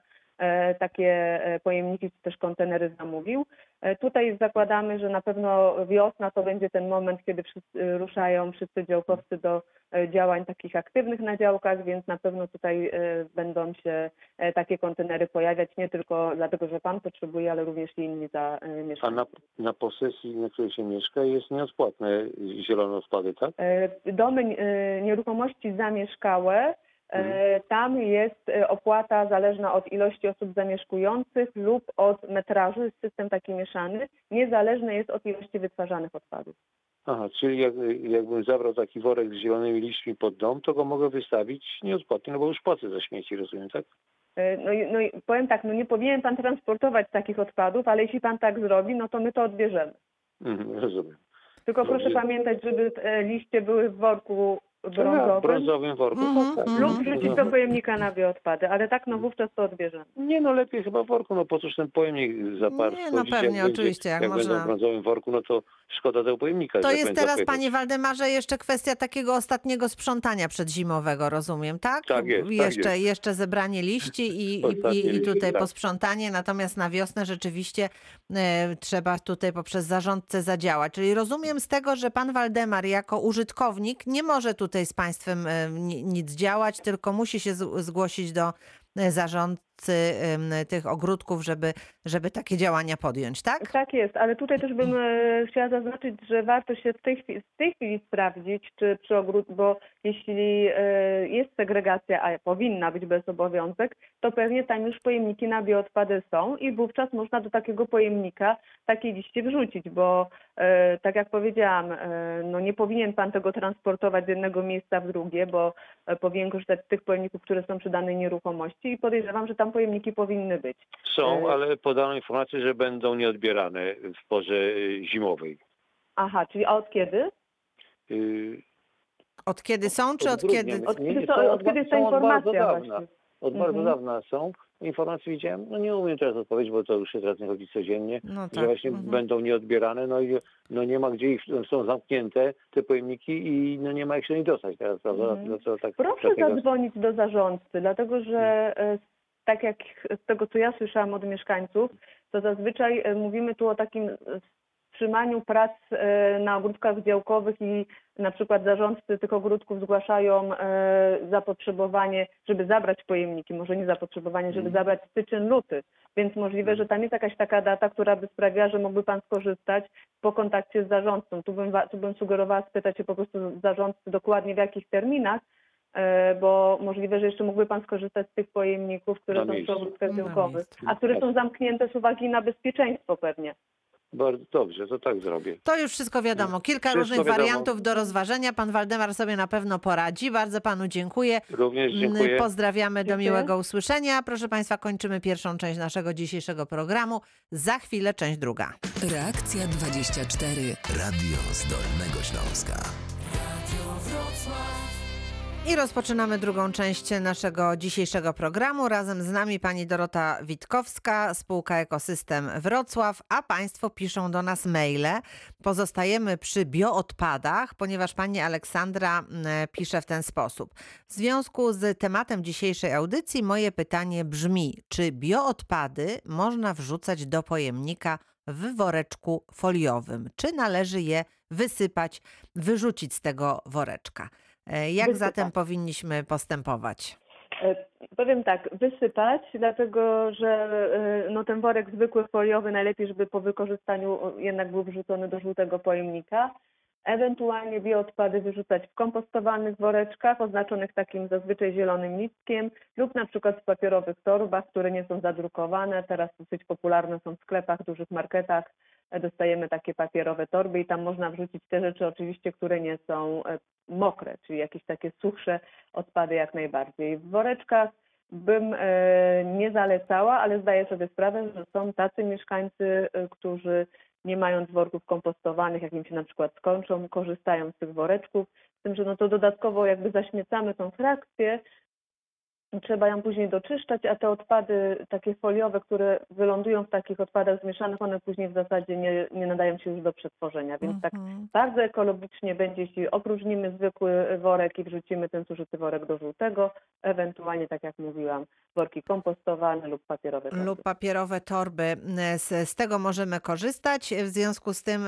takie 0.80 1.12
e, 1.46 1.60
pojemniki 1.60 2.12
czy 2.12 2.22
też 2.22 2.38
kontenery 2.38 2.92
zamówił. 2.98 3.46
E, 3.82 3.96
Tutaj 3.96 4.38
zakładamy, 4.38 5.00
że 5.00 5.10
na 5.10 5.22
pewno 5.22 5.76
wiosna 5.86 6.32
to 6.32 6.44
będzie 6.44 6.70
ten 6.70 6.88
moment, 6.88 7.20
kiedy 7.26 7.44
wszyscy 7.44 7.98
ruszają 7.98 8.52
wszyscy 8.52 8.86
działkowcy 8.86 9.38
do 9.38 9.62
e, 9.94 10.10
działań 10.10 10.46
takich 10.46 10.76
aktywnych 10.76 11.20
na 11.20 11.38
działkach, 11.38 11.84
więc 11.84 12.08
na 12.08 12.18
pewno 12.18 12.48
tutaj 12.48 12.88
e, 12.88 12.92
będą 13.36 13.74
się 13.74 14.10
e, 14.38 14.54
takie 14.54 14.78
kontenery 14.78 15.28
pojawiać, 15.28 15.70
nie 15.78 15.90
tylko 15.90 16.32
dlatego, 16.36 16.68
że 16.68 16.80
Pan 16.80 17.02
potrzebuje, 17.02 17.52
ale 17.52 17.64
również 17.64 17.98
i 17.98 18.02
inni 18.02 18.28
za 18.28 18.60
e, 18.62 18.96
A 19.02 19.12
na, 19.12 19.26
na 19.60 19.74
posesji, 19.74 20.36
na 20.36 20.50
której 20.50 20.72
się 20.72 20.84
mieszka, 20.84 21.24
jest 21.24 21.52
nieodpłatne 21.52 22.26
zielone 22.68 22.98
odpady, 22.98 23.34
tak? 23.34 23.52
E, 23.58 23.90
Domy, 24.12 24.58
e, 24.58 25.02
nieruchomości 25.02 25.74
zamieszkałe, 25.74 26.56
e, 26.56 26.89
tam 27.68 28.02
jest 28.02 28.50
e, 28.50 28.68
opłata 28.68 29.26
zależna 29.26 29.74
od 29.74 29.92
ilości 29.92 30.28
osób 30.28 30.54
zamieszkujących 30.54 31.50
lub 31.56 31.92
od 31.98 32.30
metrażu, 32.30 32.84
jest 32.84 33.00
system 33.02 33.30
taki 33.30 33.54
mieszany, 33.54 34.08
niezależny 34.32 34.96
jest 34.96 35.10
od 35.10 35.26
ilości 35.26 35.60
wytwarzanych 35.60 36.16
odpadów. 36.16 36.56
Aha, 37.06 37.30
czyli 37.40 37.60
jak, 37.60 37.74
jakbym 38.02 38.44
zabrał 38.44 38.74
taki 38.74 39.00
worek 39.00 39.30
z 39.30 39.38
zielonymi 39.38 39.82
liśćmi 39.82 40.16
pod 40.16 40.36
dom, 40.36 40.62
to 40.62 40.74
go 40.74 40.86
mogę 40.86 41.10
wystawić 41.10 41.66
nieodpłatnie, 41.84 42.34
no 42.34 42.40
bo 42.40 42.48
już 42.48 42.62
płacę 42.62 42.90
za 42.90 43.02
śmieci, 43.02 43.36
rozumiem, 43.36 43.70
tak? 43.70 43.86
E, 44.36 44.58
No 44.58 44.72
i, 44.72 44.92
no 44.92 45.00
powiem 45.26 45.48
tak, 45.48 45.64
no 45.64 45.74
nie 45.74 45.86
powinien 45.86 46.22
pan 46.22 46.38
transportować 46.38 47.08
takich 47.12 47.40
odpadów, 47.40 47.88
ale 47.88 48.02
jeśli 48.02 48.22
pan 48.22 48.38
tak 48.38 48.60
zrobi, 48.60 48.96
no 48.96 49.08
to 49.10 49.20
my 49.20 49.32
to 49.32 49.44
odbierzemy. 49.44 49.94
Mhm, 50.42 50.80
rozumiem. 50.80 51.16
Tylko 51.66 51.86
Dobrze. 51.86 52.00
proszę 52.00 52.14
pamiętać, 52.14 52.64
żeby 52.64 52.92
e, 52.96 53.24
liście 53.24 53.62
były 53.62 53.90
w 53.90 53.96
worku 53.96 54.60
W 54.84 54.90
brązowym 54.96 55.42
brązowym 55.42 55.96
worku, 55.96 56.22
Mhm, 56.22 56.56
tak, 56.56 56.66
tak. 56.66 56.68
mhm. 56.68 56.82
lub 56.92 57.02
wrzucić 57.04 57.36
do 57.36 57.46
pojemnika 57.46 57.98
na 57.98 58.12
bioodpady, 58.12 58.70
ale 58.70 58.88
tak 58.88 59.08
no 59.08 59.18
wówczas 59.18 59.50
to 59.56 59.64
odbierzemy. 59.64 60.06
Nie 60.18 60.42
no, 60.42 60.52
lepiej 60.54 60.84
chyba 60.84 61.04
w 61.04 61.08
worku, 61.08 61.36
no 61.36 61.46
po 61.46 61.60
cóż 61.60 61.76
ten 61.76 61.92
pojemnik 61.92 62.32
zaparł 62.60 62.96
Nie, 62.96 63.12
no 63.12 63.18
pewnie, 63.18 63.58
jak 63.58 63.66
będzie- 63.68 63.74
oczywiście, 63.74 64.10
jak 64.10 64.22
Jak 64.22 64.32
będą 64.32 64.48
można. 64.48 64.64
w 64.64 64.66
brązowym 64.68 65.02
worku, 65.02 65.32
no 65.32 65.42
to 65.42 65.62
szkoda 65.98 66.24
tego 66.24 66.38
pojemnika. 66.38 66.80
To 66.80 66.92
jest 66.92 67.06
będzie 67.06 67.22
teraz, 67.22 67.40
panie 67.46 67.72
Waldemarze, 67.72 68.30
jeszcze 68.30 68.58
kwestia 68.58 68.96
takiego 68.96 69.36
ostatniego 69.36 69.90
sprzątania 69.90 70.48
przedzimowego, 70.48 71.30
rozumiem, 71.30 71.80
tak? 71.80 72.06
Tak 72.06 72.26
jest, 72.26 72.44
tak 72.44 72.52
Jeszcze, 72.52 72.90
jest. 72.90 73.04
jeszcze 73.04 73.34
zebranie 73.34 73.82
liści 73.82 74.28
i, 74.28 74.62
i, 74.94 75.16
i, 75.16 75.22
tutaj 75.22 75.52
tak. 75.52 75.62
posprzątanie, 75.62 76.32
natomiast 76.32 76.78
na 76.78 76.90
wiosnę 76.90 77.26
rzeczywiście 77.26 77.90
e, 78.36 78.76
trzeba 78.76 79.20
tutaj 79.20 79.54
poprzez 79.54 79.86
zarządcę 79.86 80.42
zadziałać. 80.42 80.94
Czyli 80.94 81.14
rozumiem 81.14 81.60
z 81.60 81.68
tego, 81.68 81.96
że 81.96 82.12
pan 82.12 82.34
Waldemar 82.34 82.86
jako 82.86 83.20
użytkownik 83.20 84.08
nie 84.08 84.24
może 84.24 84.54
tutaj 84.54 84.69
z 84.86 84.94
państwem 84.94 85.48
e, 85.48 85.70
ni- 85.70 86.04
nic 86.04 86.36
działać, 86.36 86.82
tylko 86.82 87.14
musi 87.14 87.40
się 87.40 87.54
zgłosić 87.76 88.32
do 88.32 88.54
e, 88.98 89.12
zarządcy 89.12 89.60
tych 90.70 90.88
ogródków, 90.88 91.44
żeby, 91.44 91.74
żeby 92.06 92.32
takie 92.32 92.58
działania 92.58 92.98
podjąć, 92.98 93.42
tak? 93.42 93.72
Tak 93.72 93.94
jest, 93.94 94.18
ale 94.18 94.36
tutaj 94.36 94.60
też 94.60 94.74
bym 94.74 94.98
e, 94.98 95.48
chciała 95.48 95.70
zaznaczyć, 95.70 96.16
że 96.30 96.44
warto 96.44 96.76
się 96.76 96.94
w 96.94 97.02
tej 97.02 97.16
chwili, 97.16 97.42
w 97.42 97.58
tej 97.58 97.74
chwili 97.74 98.02
sprawdzić, 98.08 98.72
czy 98.76 98.98
przy 99.04 99.18
ogródku, 99.18 99.56
bo 99.56 99.80
jeśli 100.04 100.64
jest 101.30 101.56
segregacja, 101.58 102.22
a 102.22 102.40
powinna 102.40 102.92
być 102.92 103.06
bez 103.06 103.30
obowiązek, 103.30 103.96
to 104.20 104.32
pewnie 104.32 104.64
tam 104.64 104.88
już 104.88 105.00
pojemniki 105.00 105.48
na 105.48 105.62
bioodpady 105.62 106.22
są 106.32 106.56
i 106.56 106.72
wówczas 106.72 107.14
można 107.14 107.42
do 107.42 107.50
takiego 107.50 107.86
pojemnika 107.86 108.58
takie 108.86 109.14
liście 109.14 109.44
wrzucić, 109.44 109.90
bo 109.90 110.30
tak 111.02 111.16
jak 111.16 111.30
powiedziałam, 111.30 111.92
e, 111.92 112.42
no 112.44 112.60
nie 112.60 112.74
powinien 112.74 113.14
pan 113.14 113.32
tego 113.32 113.52
transportować 113.54 114.26
z 114.26 114.28
jednego 114.28 114.64
miejsca 114.64 115.02
w 115.02 115.08
drugie, 115.08 115.48
bo 115.48 115.74
e, 116.06 116.16
powinien 116.16 116.50
korzystać 116.50 116.86
z 116.86 116.88
tych 116.88 117.02
pojemników, 117.02 117.42
które 117.42 117.64
są 117.64 117.78
przy 117.80 117.90
danej 117.90 118.16
nieruchomości 118.16 118.92
i 118.92 118.98
podejrzewam, 118.98 119.48
że 119.48 119.56
tam 119.56 119.72
pojemniki 119.72 120.14
powinny 120.14 120.60
być. 120.60 120.78
Są, 121.16 121.48
E, 121.50 121.52
ale 121.52 121.78
podano 121.78 122.16
informację, 122.16 122.62
że 122.62 122.74
będą 122.74 123.16
nieodbierane 123.16 123.96
w 123.96 124.28
porze 124.28 124.72
zimowej. 125.14 125.58
Aha, 126.16 126.46
czyli 126.46 126.66
a 126.66 126.76
od 126.76 126.90
kiedy? 126.90 127.30
Y, 128.12 128.62
Od 129.46 129.64
kiedy 129.64 129.90
są, 129.90 130.18
czy 130.18 130.30
od 130.30 130.42
kiedy? 130.42 130.88
Od 130.88 131.00
Nie, 131.00 131.08
kiedy, 131.08 131.20
nie, 131.22 131.28
to, 131.28 131.36
są 131.36 131.52
od 131.52 131.64
kiedy 131.64 131.80
jest 131.80 131.92
ta 131.92 131.98
są 131.98 132.08
od 132.08 132.22
bardzo 132.22 132.52
informacja 132.52 132.80
dawna. 132.80 133.08
Od 133.42 133.54
bardzo 133.58 133.80
Mhm. 133.80 133.86
dawna 133.86 134.22
są. 134.22 134.52
Informacje 134.82 135.34
widziałem, 135.34 135.66
no 135.70 135.78
nie 135.78 135.96
umiem 135.96 136.18
teraz 136.18 136.36
odpowiedzieć, 136.36 136.72
bo 136.72 136.84
to 136.84 136.94
już 136.94 137.12
się 137.12 137.22
teraz 137.22 137.40
nie 137.40 137.48
chodzi 137.48 137.68
codziennie, 137.68 138.22
No 138.24 138.44
że 138.44 138.50
tak. 138.50 138.66
właśnie 138.66 138.90
mhm. 138.90 139.10
będą 139.10 139.40
nieodbierane, 139.40 140.08
no 140.08 140.22
i 140.22 140.38
no 140.70 140.84
nie 140.84 141.00
ma 141.00 141.12
gdzie 141.12 141.34
ich, 141.34 141.42
są 141.70 141.84
zamknięte 141.86 142.54
te 142.72 142.84
pojemniki 142.84 143.48
i 143.48 143.80
no 143.80 143.92
nie 143.92 144.06
ma 144.06 144.16
jak 144.16 144.26
się 144.26 144.34
nich 144.36 144.46
dostać 144.46 144.78
teraz, 144.78 145.00
prawda? 145.02 145.24
Mhm. 145.24 145.48
No 145.50 145.58
to 145.58 145.78
tak 145.78 145.96
Proszę 145.96 146.30
takiego- 146.30 146.50
zadzwonić 146.56 146.94
do 146.96 147.14
zarządcy, 147.14 147.82
dlatego 147.82 148.24
że 148.24 148.74
e, 148.78 148.98
tak 149.46 149.64
jak 149.64 149.78
z 150.22 150.26
tego, 150.26 150.48
co 150.48 150.58
ja 150.58 150.72
słyszałam 150.78 151.14
od 151.14 151.24
mieszkańców, 151.24 151.92
to 152.32 152.42
zazwyczaj 152.42 153.02
e, 153.06 153.16
mówimy 153.16 153.56
tu 153.56 153.68
o 153.68 153.76
takim 153.76 154.10
wstrzymaniu 155.00 155.42
prac 155.42 155.72
e, 155.92 156.40
na 156.40 156.58
ogródkach 156.58 157.04
działkowych 157.04 157.56
i 157.62 157.86
na 158.20 158.32
przykład 158.32 158.64
zarządcy 158.64 159.18
tych 159.18 159.34
ogródków 159.34 159.80
zgłaszają 159.80 160.54
e, 160.54 161.18
zapotrzebowanie, 161.30 162.28
żeby 162.50 162.66
zabrać 162.66 163.04
pojemniki, 163.04 163.54
może 163.54 163.78
nie 163.78 163.86
zapotrzebowanie, 163.86 164.54
żeby 164.54 164.70
zabrać 164.70 165.00
styczeń, 165.12 165.48
luty. 165.48 165.84
Więc 166.18 166.36
możliwe, 166.36 166.76
że 166.76 166.86
tam 166.86 167.02
jest 167.02 167.14
jakaś 167.14 167.36
taka 167.36 167.62
data, 167.62 167.90
która 167.90 168.16
by 168.16 168.28
sprawiała, 168.28 168.70
że 168.70 168.80
mógłby 168.80 169.04
Pan 169.04 169.22
skorzystać 169.26 169.84
po 170.22 170.32
kontakcie 170.32 170.84
z 170.84 170.88
zarządcą. 170.88 171.44
Tu 171.44 171.54
bym, 171.54 171.72
tu 171.92 171.98
bym 171.98 172.14
sugerowała 172.14 172.62
spytać 172.62 172.98
się 172.98 173.04
po 173.04 173.16
prostu 173.16 173.60
zarządcy 173.64 174.12
dokładnie 174.12 174.54
w 174.54 174.58
jakich 174.58 174.90
terminach, 174.90 175.42
e, 175.94 176.36
bo 176.36 176.80
możliwe, 176.82 177.20
że 177.20 177.26
jeszcze 177.26 177.44
mógłby 177.44 177.66
Pan 177.66 177.82
skorzystać 177.82 178.28
z 178.30 178.34
tych 178.34 178.52
pojemników, 178.52 179.22
które 179.22 179.40
Na 179.40 179.46
są 179.46 179.48
przy 179.48 179.56
miejscu. 179.58 179.74
ogródkach 179.74 180.12
Na 180.12 180.18
działkowych, 180.18 180.66
a 180.86 180.96
które 180.96 181.20
są 181.20 181.34
zamknięte 181.34 181.88
z 181.88 181.96
uwagi 181.96 182.30
na 182.30 182.42
bezpieczeństwo 182.42 183.18
pewnie. 183.18 183.56
Bardzo 184.14 184.44
dobrze, 184.52 184.88
to 184.88 185.00
tak 185.00 185.22
zrobię. 185.22 185.58
To 185.64 185.78
już 185.80 185.92
wszystko 185.92 186.22
wiadomo. 186.22 186.62
Kilka 186.62 186.90
Wszystko 186.90 187.00
różnych 187.00 187.18
wiadomo. 187.18 187.38
wariantów 187.38 187.82
do 187.82 187.94
rozważenia. 187.94 188.54
Pan 188.54 188.72
Waldemar 188.72 189.16
sobie 189.16 189.36
na 189.38 189.48
pewno 189.48 189.80
poradzi. 189.80 190.32
Bardzo 190.32 190.62
panu 190.62 190.88
dziękuję. 190.88 191.42
Również 191.50 191.92
Mm, 191.94 192.00
dziękuję. 192.02 192.38
Pozdrawiamy 192.38 193.04
do 193.04 193.08
Dziękuję. 193.08 193.30
miłego 193.30 193.58
usłyszenia. 193.58 194.24
Proszę 194.24 194.50
Państwa, 194.50 194.78
kończymy 194.78 195.22
pierwszą 195.22 195.58
część 195.58 195.80
naszego 195.80 196.14
dzisiejszego 196.14 196.66
programu. 196.66 197.22
Za 197.52 197.80
chwilę 197.80 198.14
część 198.14 198.38
druga. 198.40 198.74
Reakcja 199.12 199.68
24. 199.68 200.76
Radio 200.98 201.38
z 201.54 201.64
Dolnego 201.70 202.24
Śląska. 202.24 202.76
I 205.68 205.76
rozpoczynamy 205.76 206.38
drugą 206.38 206.72
część 206.72 207.10
naszego 207.22 207.78
dzisiejszego 207.78 208.34
programu. 208.34 208.90
Razem 208.90 209.24
z 209.24 209.32
nami 209.32 209.60
pani 209.60 209.88
Dorota 209.88 210.40
Witkowska, 210.44 211.34
spółka 211.34 211.78
Ekosystem 211.78 212.50
Wrocław, 212.60 213.22
a 213.30 213.44
państwo 213.44 213.90
piszą 213.90 214.32
do 214.32 214.42
nas 214.42 214.66
maile. 214.66 215.22
Pozostajemy 215.64 216.38
przy 216.38 216.66
bioodpadach, 216.66 217.76
ponieważ 217.76 218.14
pani 218.14 218.40
Aleksandra 218.40 219.20
mm, 219.20 219.46
pisze 219.72 220.02
w 220.02 220.06
ten 220.06 220.24
sposób. 220.24 220.74
W 221.08 221.14
związku 221.14 221.74
z 221.74 222.00
tematem 222.00 222.44
dzisiejszej 222.44 222.94
audycji 222.94 223.44
moje 223.44 223.72
pytanie 223.72 224.26
brzmi, 224.26 224.78
czy 224.88 225.12
bioodpady 225.12 226.20
można 226.26 226.74
wrzucać 226.74 227.26
do 227.26 227.44
pojemnika 227.44 228.20
w 228.48 228.76
woreczku 228.76 229.44
foliowym? 229.54 230.30
Czy 230.36 230.52
należy 230.52 231.02
je 231.02 231.26
wysypać, 231.52 232.22
wyrzucić 232.56 233.14
z 233.14 233.22
tego 233.22 233.62
woreczka? 233.66 234.30
E, 234.70 234.92
Jak 234.92 235.08
Wysypać. 235.08 235.36
zatem 235.36 235.52
powinniśmy 235.52 236.24
postępować? 236.24 237.18
E, 237.62 237.76
Powiem 238.18 238.44
tak, 238.44 238.70
wysypać, 238.72 239.42
dlatego 239.54 240.32
że 240.34 240.50
e, 241.28 241.30
no, 241.30 241.44
ten 241.44 241.62
worek 241.62 241.90
zwykły 241.90 242.28
foliowy 242.28 242.72
najlepiej, 242.72 243.08
żeby 243.08 243.28
po 243.28 243.40
wykorzystaniu 243.40 244.20
jednak 244.38 244.72
był 244.72 244.84
wrzucony 244.84 245.28
do 245.28 245.40
żółtego 245.40 245.80
pojemnika. 245.80 246.52
Ewentualnie 247.06 247.82
bioodpady 247.82 248.42
wyrzucać 248.42 248.88
w 248.88 248.94
kompostowanych 248.94 249.78
woreczkach 249.78 250.42
oznaczonych 250.42 250.94
takim 250.94 251.28
zazwyczaj 251.28 251.74
zielonym 251.74 252.18
listkiem 252.18 252.72
lub 252.98 253.16
na 253.16 253.26
przykład 253.26 253.62
w 253.62 253.64
papierowych 253.64 254.18
torbach, 254.24 254.68
które 254.68 254.92
nie 254.92 255.04
są 255.04 255.20
zadrukowane. 255.20 256.04
Teraz 256.04 256.30
dosyć 256.40 256.64
popularne 256.64 257.20
są 257.20 257.36
w 257.36 257.40
sklepach, 257.40 257.84
dużych 257.86 258.12
marketach. 258.12 258.74
Dostajemy 259.20 259.70
takie 259.70 259.94
papierowe 259.94 260.48
torby 260.48 260.80
i 260.80 260.86
tam 260.86 261.02
można 261.02 261.30
wrzucić 261.30 261.64
te 261.70 261.80
rzeczy 261.80 262.08
oczywiście, 262.08 262.52
które 262.52 262.82
nie 262.82 262.98
są 263.08 263.44
e, 263.46 263.60
mokre, 263.88 264.38
czyli 264.48 264.60
jakieś 264.60 264.84
takie 264.84 265.12
suchsze 265.22 265.60
odpady 265.94 266.36
jak 266.36 266.54
najbardziej. 266.54 267.18
W 267.18 267.30
woreczkach 267.30 267.90
bym 268.32 268.76
e, 268.80 269.46
nie 269.46 269.72
zalecała, 269.72 270.40
ale 270.40 270.60
zdaję 270.60 270.86
sobie 270.86 271.08
sprawę, 271.08 271.50
że 271.56 271.66
są 271.74 271.94
tacy 271.94 272.24
mieszkańcy, 272.24 273.10
e, 273.14 273.28
którzy 273.28 273.88
nie 274.26 274.38
mając 274.38 274.72
worków 274.72 275.06
kompostowanych, 275.06 275.82
jak 275.82 275.94
im 275.94 276.06
się 276.06 276.16
na 276.16 276.24
przykład 276.24 276.56
skończą, 276.56 277.10
korzystają 277.10 277.72
z 277.72 277.78
tych 277.78 277.94
woreczków. 277.94 278.48
Z 278.80 278.82
tym, 278.84 278.96
że 278.96 279.04
no 279.04 279.18
to 279.18 279.30
dodatkowo 279.30 279.86
jakby 279.86 280.12
zaśmiecamy 280.12 280.74
tą 280.74 280.92
frakcję, 280.92 281.60
trzeba 282.84 283.08
ją 283.08 283.22
później 283.22 283.50
doczyszczać, 283.50 284.06
a 284.06 284.16
te 284.16 284.30
odpady 284.30 285.06
takie 285.10 285.36
foliowe, 285.36 285.80
które 285.82 286.20
wylądują 286.30 286.84
w 286.84 286.90
takich 286.90 287.20
odpadach 287.20 287.62
zmieszanych, 287.62 288.02
one 288.02 288.20
później 288.20 288.48
w 288.50 288.54
zasadzie 288.54 288.98
nie, 288.98 289.28
nie 289.32 289.48
nadają 289.48 289.78
się 289.78 289.92
już 289.92 290.02
do 290.04 290.14
przetworzenia, 290.14 290.78
więc 290.78 291.02
tak 291.02 291.14
Mhm. 291.14 291.48
bardzo 291.54 291.82
ekologicznie 291.84 292.56
będzie, 292.56 292.82
jeśli 292.82 293.12
opróżnimy 293.12 293.72
zwykły 293.72 294.38
worek 294.38 294.80
i 294.80 294.84
wrzucimy 294.84 295.30
ten 295.30 295.44
zużyty 295.50 295.78
worek 295.78 296.06
do 296.06 296.18
żółtego, 296.18 296.72
ewentualnie, 297.02 297.68
tak 297.68 297.84
jak 297.84 298.00
mówiłam, 298.00 298.46
worki 298.76 299.04
kompostowane 299.04 299.88
lub 299.88 300.02
papierowe. 300.08 300.50
torby. 300.50 300.66
lub 300.66 300.84
papierowe 300.84 301.42
torby. 301.42 301.96
Z, 302.38 302.70
z 302.70 302.76
tego 302.76 303.00
możemy 303.00 303.40
korzystać. 303.40 304.14
W 304.24 304.28
związku 304.28 304.74
z 304.74 304.84
tym 304.84 305.02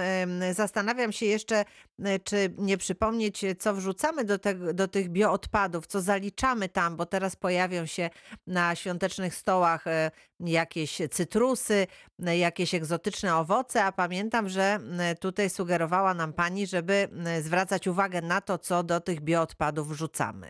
zastanawiam 0.51 1.11
się 1.11 1.25
jeszcze, 1.25 1.55
e, 1.55 2.19
czy 2.19 2.35
nie 2.57 2.77
przypomnieć, 2.77 3.45
co 3.59 3.73
wrzucamy 3.73 4.23
do, 4.23 4.39
te, 4.39 4.53
do 4.73 4.87
tych 4.87 5.09
bioodpadów, 5.09 5.87
co 5.87 6.01
zaliczamy 6.01 6.69
tam, 6.69 6.95
bo 6.97 7.05
teraz 7.05 7.35
pojawią 7.51 7.85
się 7.85 8.09
na 8.47 8.75
świątecznych 8.75 9.35
stołach 9.35 9.87
e, 9.87 10.11
jakieś 10.39 10.97
cytrusy, 11.09 11.87
e, 12.27 12.37
jakieś 12.37 12.75
egzotyczne 12.75 13.35
owoce, 13.35 13.83
a 13.83 13.91
pamiętam, 13.91 14.49
że 14.49 14.63
m, 14.63 14.99
tutaj 15.19 15.49
sugerowała 15.49 16.13
nam 16.13 16.33
pani, 16.33 16.67
żeby 16.67 17.07
zwracać 17.39 17.87
uwagę 17.87 18.21
na 18.21 18.41
to, 18.41 18.57
co 18.57 18.83
do 18.83 18.99
tych 18.99 19.21
bioodpadów 19.21 19.87
wrzucamy. 19.87 20.47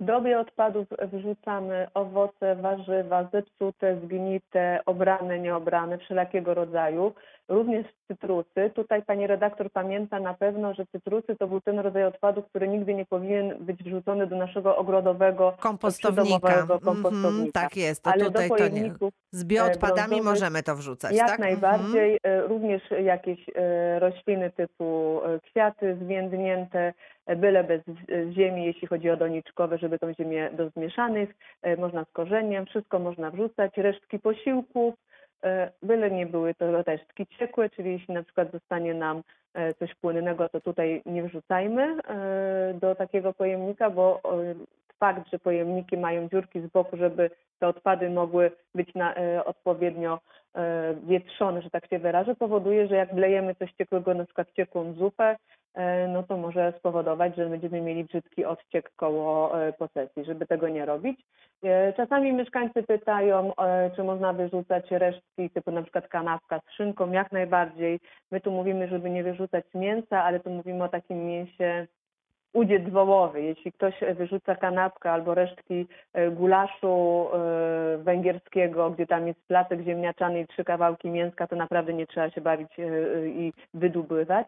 Do 0.00 0.20
bioodpadów 0.20 0.86
wrzucamy 1.12 1.88
owoce, 1.94 2.56
warzywa, 2.56 3.28
zepsute, 3.32 4.00
zgnite, 4.04 4.80
obrane, 4.86 5.38
nieobrane, 5.38 5.98
wszelakiego 5.98 6.54
rodzaju. 6.54 7.14
Również 7.48 7.86
cytrusy. 8.08 8.70
Tutaj 8.74 9.02
pani 9.02 9.26
redaktor 9.26 9.70
pamięta 9.70 10.20
na 10.20 10.34
pewno, 10.34 10.74
że 10.74 10.86
cytrusy 10.86 11.36
to 11.36 11.46
był 11.46 11.60
ten 11.60 11.78
rodzaj 11.78 12.04
odpadów, 12.04 12.44
który 12.46 12.68
nigdy 12.68 12.94
nie 12.94 13.06
powinien 13.06 13.54
być 13.60 13.84
wrzucony 13.84 14.26
do 14.26 14.36
naszego 14.36 14.76
ogrodowego 14.76 15.54
Kompostownika. 15.60 16.60
Mhm, 16.60 16.80
kompostownika. 16.80 17.60
tak 17.60 17.76
jest, 17.76 18.02
to 18.02 18.10
Ale 18.10 18.24
tutaj 18.24 18.48
do 18.48 18.56
to 18.56 18.68
nie. 18.68 18.94
Z 19.30 19.44
bioodpadami 19.44 20.08
brązowych 20.08 20.24
możemy 20.24 20.62
to 20.62 20.76
wrzucać, 20.76 21.16
Jak 21.16 21.26
tak? 21.28 21.38
Najbardziej. 21.38 22.18
E, 22.22 22.42
Również 22.46 22.82
jakieś 23.04 23.38
e, 23.54 23.98
rośliny 23.98 24.50
typu 24.50 25.20
e, 25.24 25.40
kwiaty 25.40 25.96
zwiędnięte, 26.02 26.94
e, 27.26 27.36
byle 27.36 27.64
bez 27.64 27.80
e, 27.88 28.32
ziemi, 28.32 28.64
jeśli 28.64 28.88
chodzi 28.88 29.10
o 29.10 29.16
doniczkowe, 29.16 29.78
żeby 29.78 29.98
tą 29.98 30.14
ziemię 30.14 30.50
do 30.52 30.70
zmieszanych, 30.70 31.34
e, 31.62 31.76
można 31.76 32.04
z 32.04 32.10
korzeniem, 32.12 32.66
wszystko 32.66 32.98
można 32.98 33.30
wrzucać, 33.30 33.76
resztki 33.76 34.18
posiłków, 34.18 34.94
e, 34.94 35.07
byle 35.82 36.10
nie 36.10 36.26
były 36.26 36.54
to 36.54 36.82
resztki 36.82 37.26
ciekłe, 37.26 37.70
czyli 37.70 37.92
jeśli 37.92 38.14
na 38.14 38.22
przykład 38.22 38.52
zostanie 38.52 38.94
nam 38.94 39.22
e, 39.54 39.74
coś 39.74 39.94
płynnego, 39.94 40.48
to 40.48 40.60
tutaj 40.60 41.02
nie 41.06 41.22
wrzucajmy 41.22 41.82
e, 41.82 42.74
do 42.80 42.94
takiego 42.94 43.32
pojemnika, 43.32 43.90
bo 43.90 44.20
e, 44.24 44.54
fakt, 45.00 45.30
że 45.32 45.38
pojemniki 45.38 45.96
mają 45.96 46.28
dziurki 46.28 46.60
z 46.60 46.66
boku, 46.66 46.96
żeby 46.96 47.30
te 47.58 47.68
odpady 47.68 48.10
mogły 48.10 48.50
być 48.74 48.94
na, 48.94 49.14
e, 49.14 49.44
odpowiednio 49.44 50.20
e, 50.54 50.94
wietrzone, 51.06 51.62
że 51.62 51.70
tak 51.70 51.90
się 51.90 51.98
wyrażę, 51.98 52.34
powoduje, 52.34 52.88
że 52.88 52.94
jak 52.94 53.14
wlejemy 53.14 53.54
coś 53.54 53.72
ciekłego, 53.72 54.14
na 54.14 54.24
przykład 54.24 54.52
ciekłą 54.52 54.92
zupę, 54.92 55.36
e, 55.74 56.08
no 56.08 56.22
to 56.22 56.36
może 56.36 56.72
spowodować, 56.78 57.36
że 57.36 57.48
będziemy 57.48 57.80
mieli 57.80 58.04
brzydki 58.04 58.44
odciek 58.44 58.90
koło 58.96 59.60
e, 59.62 59.72
posesji, 59.72 60.24
żeby 60.24 60.46
tego 60.46 60.68
nie 60.68 60.86
robić. 60.86 61.20
Czasami 61.96 62.32
mieszkańcy 62.32 62.82
pytają, 62.82 63.52
czy 63.96 64.04
można 64.04 64.32
wyrzucać 64.32 64.90
resztki 64.90 65.50
typu 65.50 65.70
na 65.70 65.82
przykład 65.82 66.08
kanapka 66.08 66.60
z 66.60 66.72
szynką, 66.72 67.12
jak 67.12 67.32
najbardziej. 67.32 68.00
My 68.30 68.40
tu 68.40 68.50
mówimy, 68.50 68.88
żeby 68.88 69.10
nie 69.10 69.24
wyrzucać 69.24 69.64
mięsa, 69.74 70.24
ale 70.24 70.40
tu 70.40 70.50
mówimy 70.50 70.84
o 70.84 70.88
takim 70.88 71.26
mięsie 71.26 71.86
udziec 72.52 72.88
wołowy. 72.88 73.42
Jeśli 73.42 73.72
ktoś 73.72 73.94
wyrzuca 74.14 74.54
kanapkę 74.54 75.10
albo 75.12 75.34
resztki 75.34 75.86
e, 76.12 76.30
gulaszu 76.30 77.26
e, 77.32 77.98
węgierskiego, 77.98 78.90
gdzie 78.90 79.06
tam 79.06 79.26
jest 79.26 79.46
placek 79.46 79.80
ziemniaczany 79.80 80.40
i 80.40 80.46
trzy 80.46 80.64
kawałki 80.64 81.10
mięska, 81.10 81.46
to 81.46 81.56
naprawdę 81.56 81.94
nie 81.94 82.06
trzeba 82.06 82.30
się 82.30 82.40
bawić 82.40 82.78
e, 82.78 82.82
e, 82.82 83.28
i 83.28 83.52
wydubływać. 83.74 84.46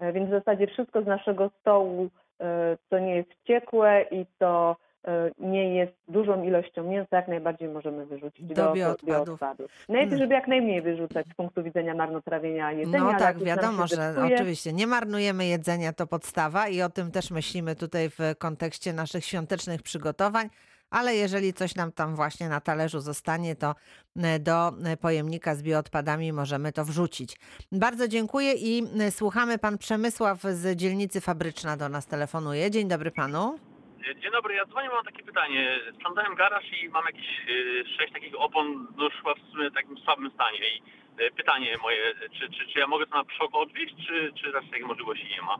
E, 0.00 0.12
Więc 0.12 0.28
w 0.28 0.30
zasadzie 0.30 0.66
wszystko 0.66 1.02
z 1.02 1.06
naszego 1.06 1.50
stołu, 1.60 2.08
e, 2.40 2.76
co 2.90 2.98
nie 2.98 3.16
jest 3.16 3.30
ciekłe 3.44 4.04
i 4.10 4.26
co 4.38 4.70
e, 4.70 4.91
nie 5.38 5.74
jest 5.74 5.92
dużą 6.08 6.42
ilością 6.42 6.84
mięsa, 6.84 7.16
jak 7.16 7.28
najbardziej 7.28 7.68
możemy 7.68 8.06
wyrzucić 8.06 8.46
Do 8.46 8.54
do, 8.54 8.72
bioodpadów. 8.72 9.26
bioodpadów. 9.26 9.70
Najlepiej, 9.88 10.18
żeby 10.18 10.34
jak 10.34 10.48
najmniej 10.48 10.82
wyrzucać 10.82 11.26
z 11.26 11.34
punktu 11.34 11.62
widzenia 11.62 11.94
marnotrawienia 11.94 12.72
jedzenia. 12.72 13.04
No 13.12 13.18
tak, 13.18 13.44
wiadomo, 13.44 13.86
że 13.86 14.14
oczywiście 14.34 14.72
nie 14.72 14.86
marnujemy 14.86 15.46
jedzenia, 15.46 15.92
to 15.92 16.06
podstawa 16.06 16.68
i 16.68 16.82
o 16.82 16.88
tym 16.88 17.10
też 17.10 17.30
myślimy 17.30 17.76
tutaj 17.76 18.10
w 18.10 18.18
kontekście 18.38 18.92
naszych 18.92 19.24
świątecznych 19.24 19.82
przygotowań. 19.82 20.48
Ale 20.90 21.14
jeżeli 21.14 21.52
coś 21.52 21.74
nam 21.74 21.92
tam 21.92 22.16
właśnie 22.16 22.48
na 22.48 22.60
talerzu 22.60 23.00
zostanie, 23.00 23.56
to 23.56 23.74
e, 24.16 24.38
do 24.38 24.72
e, 24.84 24.96
pojemnika 24.96 25.54
z 25.54 25.62
bioodpadami 25.62 26.32
możemy 26.32 26.72
to 26.72 26.84
wrzucić. 26.84 27.40
Bardzo 27.72 28.08
dziękuję 28.08 28.52
i 28.52 28.86
e, 29.00 29.10
słuchamy. 29.10 29.58
Pan 29.58 29.78
Przemysław 29.78 30.42
z 30.42 30.76
dzielnicy 30.76 31.20
Fabryczna 31.20 31.76
do 31.76 31.88
nas 31.88 32.06
telefonuje. 32.06 32.70
Dzień 32.70 32.88
dobry 32.88 33.10
panu. 33.10 33.71
Dzień 34.02 34.32
dobry, 34.32 34.54
ja 34.54 34.64
dzwonię, 34.66 34.88
mam 34.88 35.04
takie 35.04 35.22
pytanie. 35.22 35.78
Sprzątałem 35.94 36.34
garaż 36.34 36.64
i 36.82 36.88
mam 36.88 37.04
jakieś 37.06 37.48
y, 37.48 37.84
sześć 37.98 38.12
takich 38.12 38.40
opon 38.40 38.86
do 38.98 39.10
szła 39.10 39.34
w 39.34 39.52
sumie 39.52 39.70
takim 39.70 39.98
słabym 39.98 40.30
stanie. 40.30 40.58
I 40.58 40.82
y, 41.22 41.30
pytanie 41.36 41.76
moje, 41.82 41.98
czy, 42.32 42.50
czy, 42.50 42.66
czy 42.72 42.78
ja 42.78 42.86
mogę 42.86 43.06
to 43.06 43.16
na 43.16 43.24
przok 43.24 43.54
odwieźć, 43.54 43.94
czy, 44.06 44.32
czy 44.32 44.52
raczej 44.52 44.70
takiej 44.70 44.86
możliwości 44.86 45.28
nie 45.36 45.42
ma? 45.42 45.56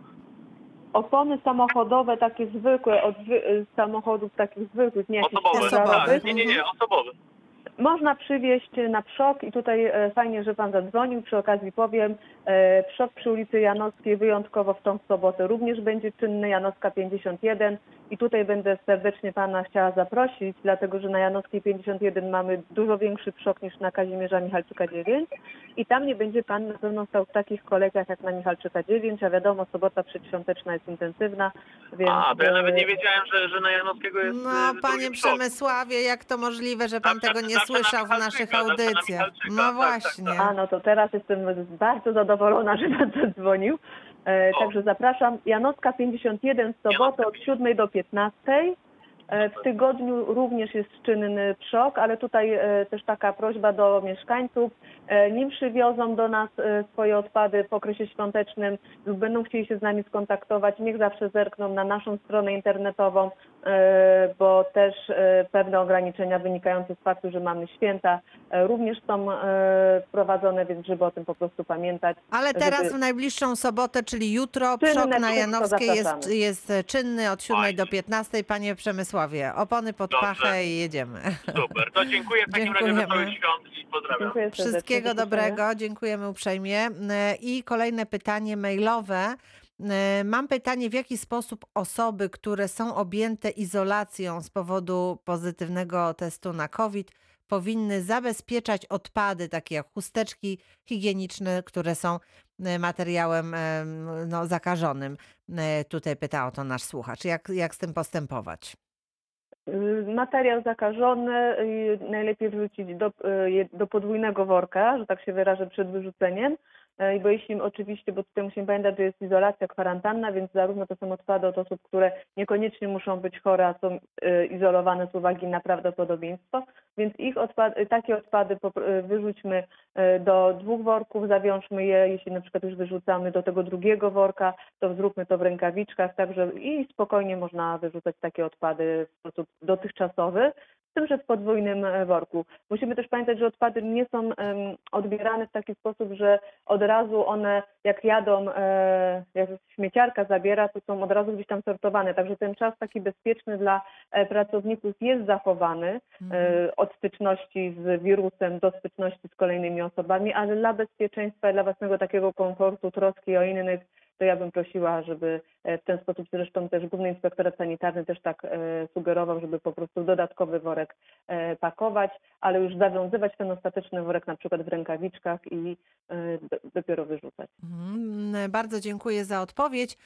Opony 0.92 1.38
samochodowe, 1.44 2.16
takie 2.16 2.46
zwykłe, 2.46 3.02
od 3.02 3.16
zwy- 3.16 3.44
y, 3.46 3.66
samochodów 3.76 4.35
takich 4.35 4.68
zwykłych, 4.74 5.09
nie 5.09 5.20
Osobowe, 5.20 5.70
tak. 5.70 6.24
Nie, 6.24 6.35
nie, 6.35 6.46
nie, 6.46 6.64
osobowe. 6.64 7.11
Można 7.78 8.14
przywieźć 8.14 8.70
na 8.88 9.02
przok 9.02 9.44
i 9.44 9.52
tutaj 9.52 9.85
e, 9.85 10.11
fajnie, 10.14 10.44
że 10.44 10.55
Pan 10.55 10.72
zadzwonił. 10.72 11.22
Przy 11.22 11.37
okazji 11.37 11.72
powiem, 11.72 12.14
e, 12.46 12.83
przok 12.83 13.12
przy 13.12 13.31
ulicy 13.33 13.61
Janowskiej 13.61 14.16
wyjątkowo 14.16 14.74
w 14.74 14.83
tą 14.83 14.98
sobotę 15.09 15.46
również 15.46 15.81
będzie 15.81 16.12
czynny, 16.12 16.48
Janowska 16.48 16.90
51 16.90 17.76
i 18.11 18.18
tutaj 18.18 18.44
będę 18.44 18.78
serdecznie 18.87 19.33
Pana 19.33 19.62
chciała 19.62 19.90
zaprosić, 19.90 20.57
dlatego 20.62 21.00
że 21.00 21.09
na 21.09 21.18
Janowskiej 21.18 21.62
51 21.62 22.31
mamy 22.31 22.62
dużo 22.70 22.98
większy 22.98 23.33
przok 23.33 23.62
niż 23.62 23.81
na 23.81 23.90
Kazimierza 23.90 24.40
Michalczyka 24.40 24.87
9 24.87 25.31
i 25.76 25.87
tam 25.87 26.07
nie 26.07 26.14
będzie 26.14 26.42
Pan 26.42 26.68
na 26.68 26.78
pewno 26.78 27.07
stał 27.07 27.24
w 27.24 27.33
takich 27.33 27.64
kolejkach 27.64 28.09
jak 28.09 28.20
na 28.20 28.33
Michalczyka 28.33 28.83
9, 28.83 29.22
a 29.22 29.31
wiadomo, 29.31 29.66
sobota 29.72 30.02
przedświąteczna 30.02 30.72
jest 30.72 30.88
intensywna, 30.88 31.52
więc... 31.92 32.11
A, 32.14 32.35
to 32.38 32.42
ja 32.42 32.52
nawet 32.52 32.74
nie 32.76 32.85
e, 32.85 32.87
wiedziałem, 32.87 33.20
że, 33.33 33.48
że 33.48 33.61
na 33.61 33.70
Janowskiego 33.70 34.20
jest 34.20 34.38
No, 34.44 34.70
y, 34.78 34.81
panie. 34.83 35.11
Przemysławie, 35.11 36.02
jak 36.02 36.24
to 36.24 36.38
możliwe, 36.38 36.88
że 36.88 37.00
pan 37.00 37.14
Zawsze- 37.14 37.28
tego 37.28 37.46
nie 37.46 37.57
słyszał 37.57 38.07
w 38.07 38.09
naszych 38.09 38.55
audycjach? 38.55 39.31
No 39.50 39.57
tak, 39.57 39.66
tak, 39.66 39.74
właśnie. 39.74 40.24
tak. 40.24 40.40
A 40.40 40.52
no 40.52 40.66
to 40.66 40.81
teraz 40.81 41.12
jestem 41.12 41.38
bardzo 41.78 42.12
zadowolona, 42.12 42.32
że 42.81 42.88
pan 42.99 43.11
zadzwonił. 43.25 43.79
E. 44.25 44.51
Także 44.61 44.83
zapraszam. 44.83 45.38
Janowska 45.47 45.92
51 45.92 46.73
w 46.73 46.92
sobotę 46.92 47.27
od 47.27 47.37
7 47.37 47.77
do 47.77 47.88
15. 47.88 48.37
E, 49.29 49.49
W 49.49 49.62
tygodniu 49.64 50.25
również 50.25 50.75
jest 50.75 51.03
czynny 51.03 51.55
przok, 51.59 51.99
ale 51.99 52.16
tutaj 52.16 52.53
e, 52.53 52.87
też 52.90 53.05
taka 53.05 53.33
prośba 53.33 53.73
do 53.73 54.03
mieszkańców. 54.05 54.73
E, 55.09 55.31
Nim 55.31 55.51
przywiozą 55.51 56.14
do 56.14 56.29
nas 56.29 56.49
e, 56.59 56.85
swoje 56.92 57.18
odpady 57.18 57.64
po 57.64 57.77
okresie 57.77 58.07
świątecznym 58.07 58.79
lub 59.07 59.18
będą 59.18 59.42
chcieli 59.42 59.66
się 59.66 59.79
z 59.79 59.83
nami 59.83 60.03
skontaktować, 60.03 60.79
niech 60.79 60.99
zawsze 60.99 61.29
zerkną 61.29 61.68
na 61.68 61.85
naszą 61.85 62.16
stronę 62.16 62.53
internetową, 62.53 63.31
bo 64.38 64.64
też 64.75 64.94
e, 65.11 65.46
pewne 65.53 65.81
ograniczenia 65.81 66.38
wynikające 66.38 66.94
z 66.94 66.98
faktu, 67.05 67.31
że 67.31 67.40
mamy 67.40 67.66
święta 67.77 68.20
e, 68.51 68.66
również 68.66 68.98
są 69.07 69.33
e, 69.33 70.03
wprowadzone, 70.09 70.66
więc 70.66 70.87
żeby 70.87 71.05
o 71.05 71.11
tym 71.11 71.25
po 71.25 71.35
prostu 71.35 71.64
pamiętać. 71.64 72.16
Ale 72.31 72.55
teraz 72.55 72.83
żeby- 72.83 72.94
w 72.94 72.98
najbliższą 72.98 73.57
sobotę, 73.57 74.03
czyli 74.03 74.33
jutro, 74.33 74.79
przok 74.79 75.18
na 75.20 75.33
Janowskiej 75.33 75.87
jest, 75.88 76.31
jest 76.31 76.70
e, 76.70 76.85
czynny 76.85 77.31
od 77.31 77.42
7 77.42 77.57
do 77.62 77.83
Fajnie. 77.83 77.87
15. 77.90 78.44
Panie 78.44 78.75
Przemysławie, 78.75 79.53
opony 79.57 79.92
pod 79.92 80.11
Dobrze. 80.11 80.27
pachę 80.27 80.64
i 80.64 80.79
jedziemy. 80.79 81.20
Super. 81.62 81.92
To 81.94 82.05
dziękuję 82.05 82.44
w 82.48 82.53
takim 82.53 82.72
razie 82.75 82.92
wesołych 82.92 83.29
świąt 83.29 83.79
i 83.83 83.87
pozdrawiam. 83.87 84.20
Dziękuję. 84.20 84.51
Wszystkiego 84.51 85.09
Do 85.09 85.14
dobrego, 85.14 85.75
dziękujemy 85.75 86.29
uprzejmie. 86.29 86.79
E, 87.11 87.35
I 87.40 87.62
kolejne 87.62 88.07
pytanie 88.07 88.57
mailowe. 88.57 89.35
E, 89.90 90.25
Mam 90.25 90.49
pytanie, 90.49 90.90
w 90.90 90.95
jaki 90.95 91.16
sposób 91.16 91.64
osoby, 91.75 92.31
które 92.31 92.68
są 92.68 92.95
objęte 92.95 93.51
izolacją 93.51 94.40
z 94.40 94.51
powodu 94.51 95.18
pozytywnego 95.25 96.14
testu 96.14 96.53
na 96.53 96.68
COVID, 96.68 97.11
powinny 97.49 98.03
zabezpieczać 98.03 98.87
odpady, 98.87 99.49
takie 99.49 99.75
jak 99.75 99.92
chusteczki 99.95 100.59
higieniczne, 100.88 101.62
które 101.62 101.95
są 101.95 102.18
e, 102.64 102.79
materiałem 102.79 103.55
e, 103.55 103.85
no, 104.27 104.47
zakażonym. 104.47 105.16
Tutaj 105.88 106.16
pyta 106.16 106.47
o 106.47 106.51
to 106.51 106.64
nasz 106.64 106.83
słuchacz. 106.83 107.25
Jak, 107.25 107.49
jak 107.49 107.75
z 107.75 107.79
tym 107.79 107.95
postępować? 107.95 108.77
Y, 109.68 110.05
Materiał 110.14 110.62
zakażony 110.62 111.57
najlepiej 112.11 112.51
wrzucić 112.51 112.95
do, 112.95 113.07
y, 113.07 113.68
do 113.73 113.87
podwójnego 113.87 114.47
worka, 114.47 114.99
że 114.99 115.07
tak 115.07 115.25
się 115.25 115.33
wyrażę, 115.33 115.66
przed 115.66 115.90
wyrzuceniem. 115.90 116.57
Y, 117.11 117.21
Bo 117.21 117.29
jeśli 117.29 117.61
oczywiście, 117.61 118.12
bo 118.12 118.23
tutaj 118.23 118.45
musimy 118.45 118.67
pamiętać, 118.67 118.97
że 118.97 119.03
jest 119.03 119.23
izolacja, 119.23 119.69
kwarantanna, 119.69 120.33
więc 120.33 120.53
zarówno 120.53 120.87
to 120.87 120.97
są 120.97 121.12
odpady 121.12 121.47
od 121.47 121.59
osób, 121.59 121.83
które 121.83 122.12
niekoniecznie 122.37 122.88
muszą 122.88 123.21
być 123.21 123.41
chore, 123.41 123.67
a 123.67 123.75
są 123.79 123.99
y, 124.25 124.47
izolowane 124.47 125.07
z 125.07 125.15
uwagi 125.15 125.47
na 125.47 125.61
prawdopodobieństwo, 125.61 126.62
więc 126.99 127.17
ich 127.19 127.37
odpad, 127.37 127.79
y, 127.79 127.87
takie 127.87 128.17
odpady 128.17 128.55
y, 128.55 129.03
wyrzućmy 129.03 129.65
do 130.21 130.55
dwóch 130.61 130.83
worków, 130.83 131.29
zawiążmy 131.29 131.85
je, 131.85 132.09
jeśli 132.09 132.33
na 132.33 132.41
przykład 132.41 132.62
już 132.62 132.75
wyrzucamy 132.75 133.31
do 133.33 133.43
tego 133.43 133.62
drugiego 133.62 134.11
worka, 134.11 134.55
to 134.79 134.95
zróbmy 134.95 135.27
to 135.27 135.38
w 135.38 135.43
rękawiczkach, 135.43 136.15
także 136.15 136.51
i 136.55 136.88
spokojnie 136.93 137.37
można 137.37 137.79
wyrzucać 137.79 138.17
takie 138.21 138.47
odpady 138.47 139.07
w 139.11 139.19
sposób 139.19 139.49
dotychczasowy, 139.62 140.53
z 140.92 140.94
tym, 140.94 141.07
że 141.07 141.18
w 141.18 141.24
podwójnym 141.24 141.85
e, 141.85 142.07
worku. 142.07 142.44
Musimy 142.70 142.96
też 142.96 143.09
pamiętać, 143.09 143.38
że 143.38 143.46
odpady 143.46 143.83
nie 143.83 144.07
są 144.07 144.31
odbierane 144.92 145.46
w 145.46 145.52
taki 145.52 145.74
sposób, 145.74 146.12
że 146.12 146.38
od 146.66 146.83
razu 146.83 147.26
one 147.26 147.62
jak 147.85 148.05
jadą, 148.05 148.50
e, 148.50 149.24
jak 149.35 149.50
śmieciarka 149.74 150.24
zabiera, 150.24 150.68
to 150.68 150.81
są 150.87 151.02
od 151.02 151.11
razu 151.11 151.33
gdzieś 151.33 151.46
tam 151.46 151.62
sortowane. 151.62 152.14
Także 152.14 152.37
ten 152.37 152.55
czas 152.55 152.78
taki 152.78 153.00
bezpieczny 153.00 153.59
dla 153.59 153.83
e, 154.11 154.26
pracowników 154.26 154.94
jest 155.00 155.26
zachowany 155.26 156.00
e, 156.33 156.76
od 156.76 156.94
styczności 156.94 157.74
z 157.85 158.02
wirusem 158.02 158.59
do 158.59 158.70
styczności 158.78 159.28
z 159.28 159.35
kolejnymi 159.35 159.83
osobami, 159.83 160.33
ale 160.33 160.57
dla 160.57 160.72
bezpieczeństwa 160.72 161.50
i 161.50 161.52
dla 161.52 161.62
własnego 161.62 161.98
takiego 161.98 162.33
komfortu, 162.33 162.90
troski 162.90 163.37
o 163.37 163.42
innych, 163.42 163.81
to 164.22 164.26
ja 164.26 164.37
bym 164.37 164.52
prosiła, 164.52 165.02
żeby 165.02 165.40
e, 165.64 165.78
w 165.78 165.85
ten 165.85 165.98
sposób, 165.98 166.26
zresztą 166.32 166.68
też 166.68 166.87
Główny 166.87 167.08
Inspektorat 167.08 167.56
Sanitarny 167.56 168.04
też 168.04 168.20
tak 168.20 168.44
e, 168.44 168.48
sugerował, 168.94 169.40
żeby 169.40 169.61
po 169.61 169.72
prostu 169.72 170.04
dodatkowy 170.04 170.61
worek 170.61 170.96
e, 171.28 171.56
pakować, 171.56 172.11
ale 172.40 172.61
już 172.61 172.76
zawiązywać 172.76 173.32
ten 173.38 173.50
ostateczny 173.50 174.02
worek 174.02 174.26
na 174.26 174.37
przykład 174.37 174.62
w 174.62 174.68
rękawiczkach 174.68 175.40
i 175.50 175.76
do, 176.50 176.56
dopiero 176.74 177.04
wyrzucać. 177.04 177.50
Mhm, 177.62 178.50
Bardzo 178.50 178.80
dziękuję 178.80 179.24
za 179.24 179.40
odpowiedź. 179.40 179.98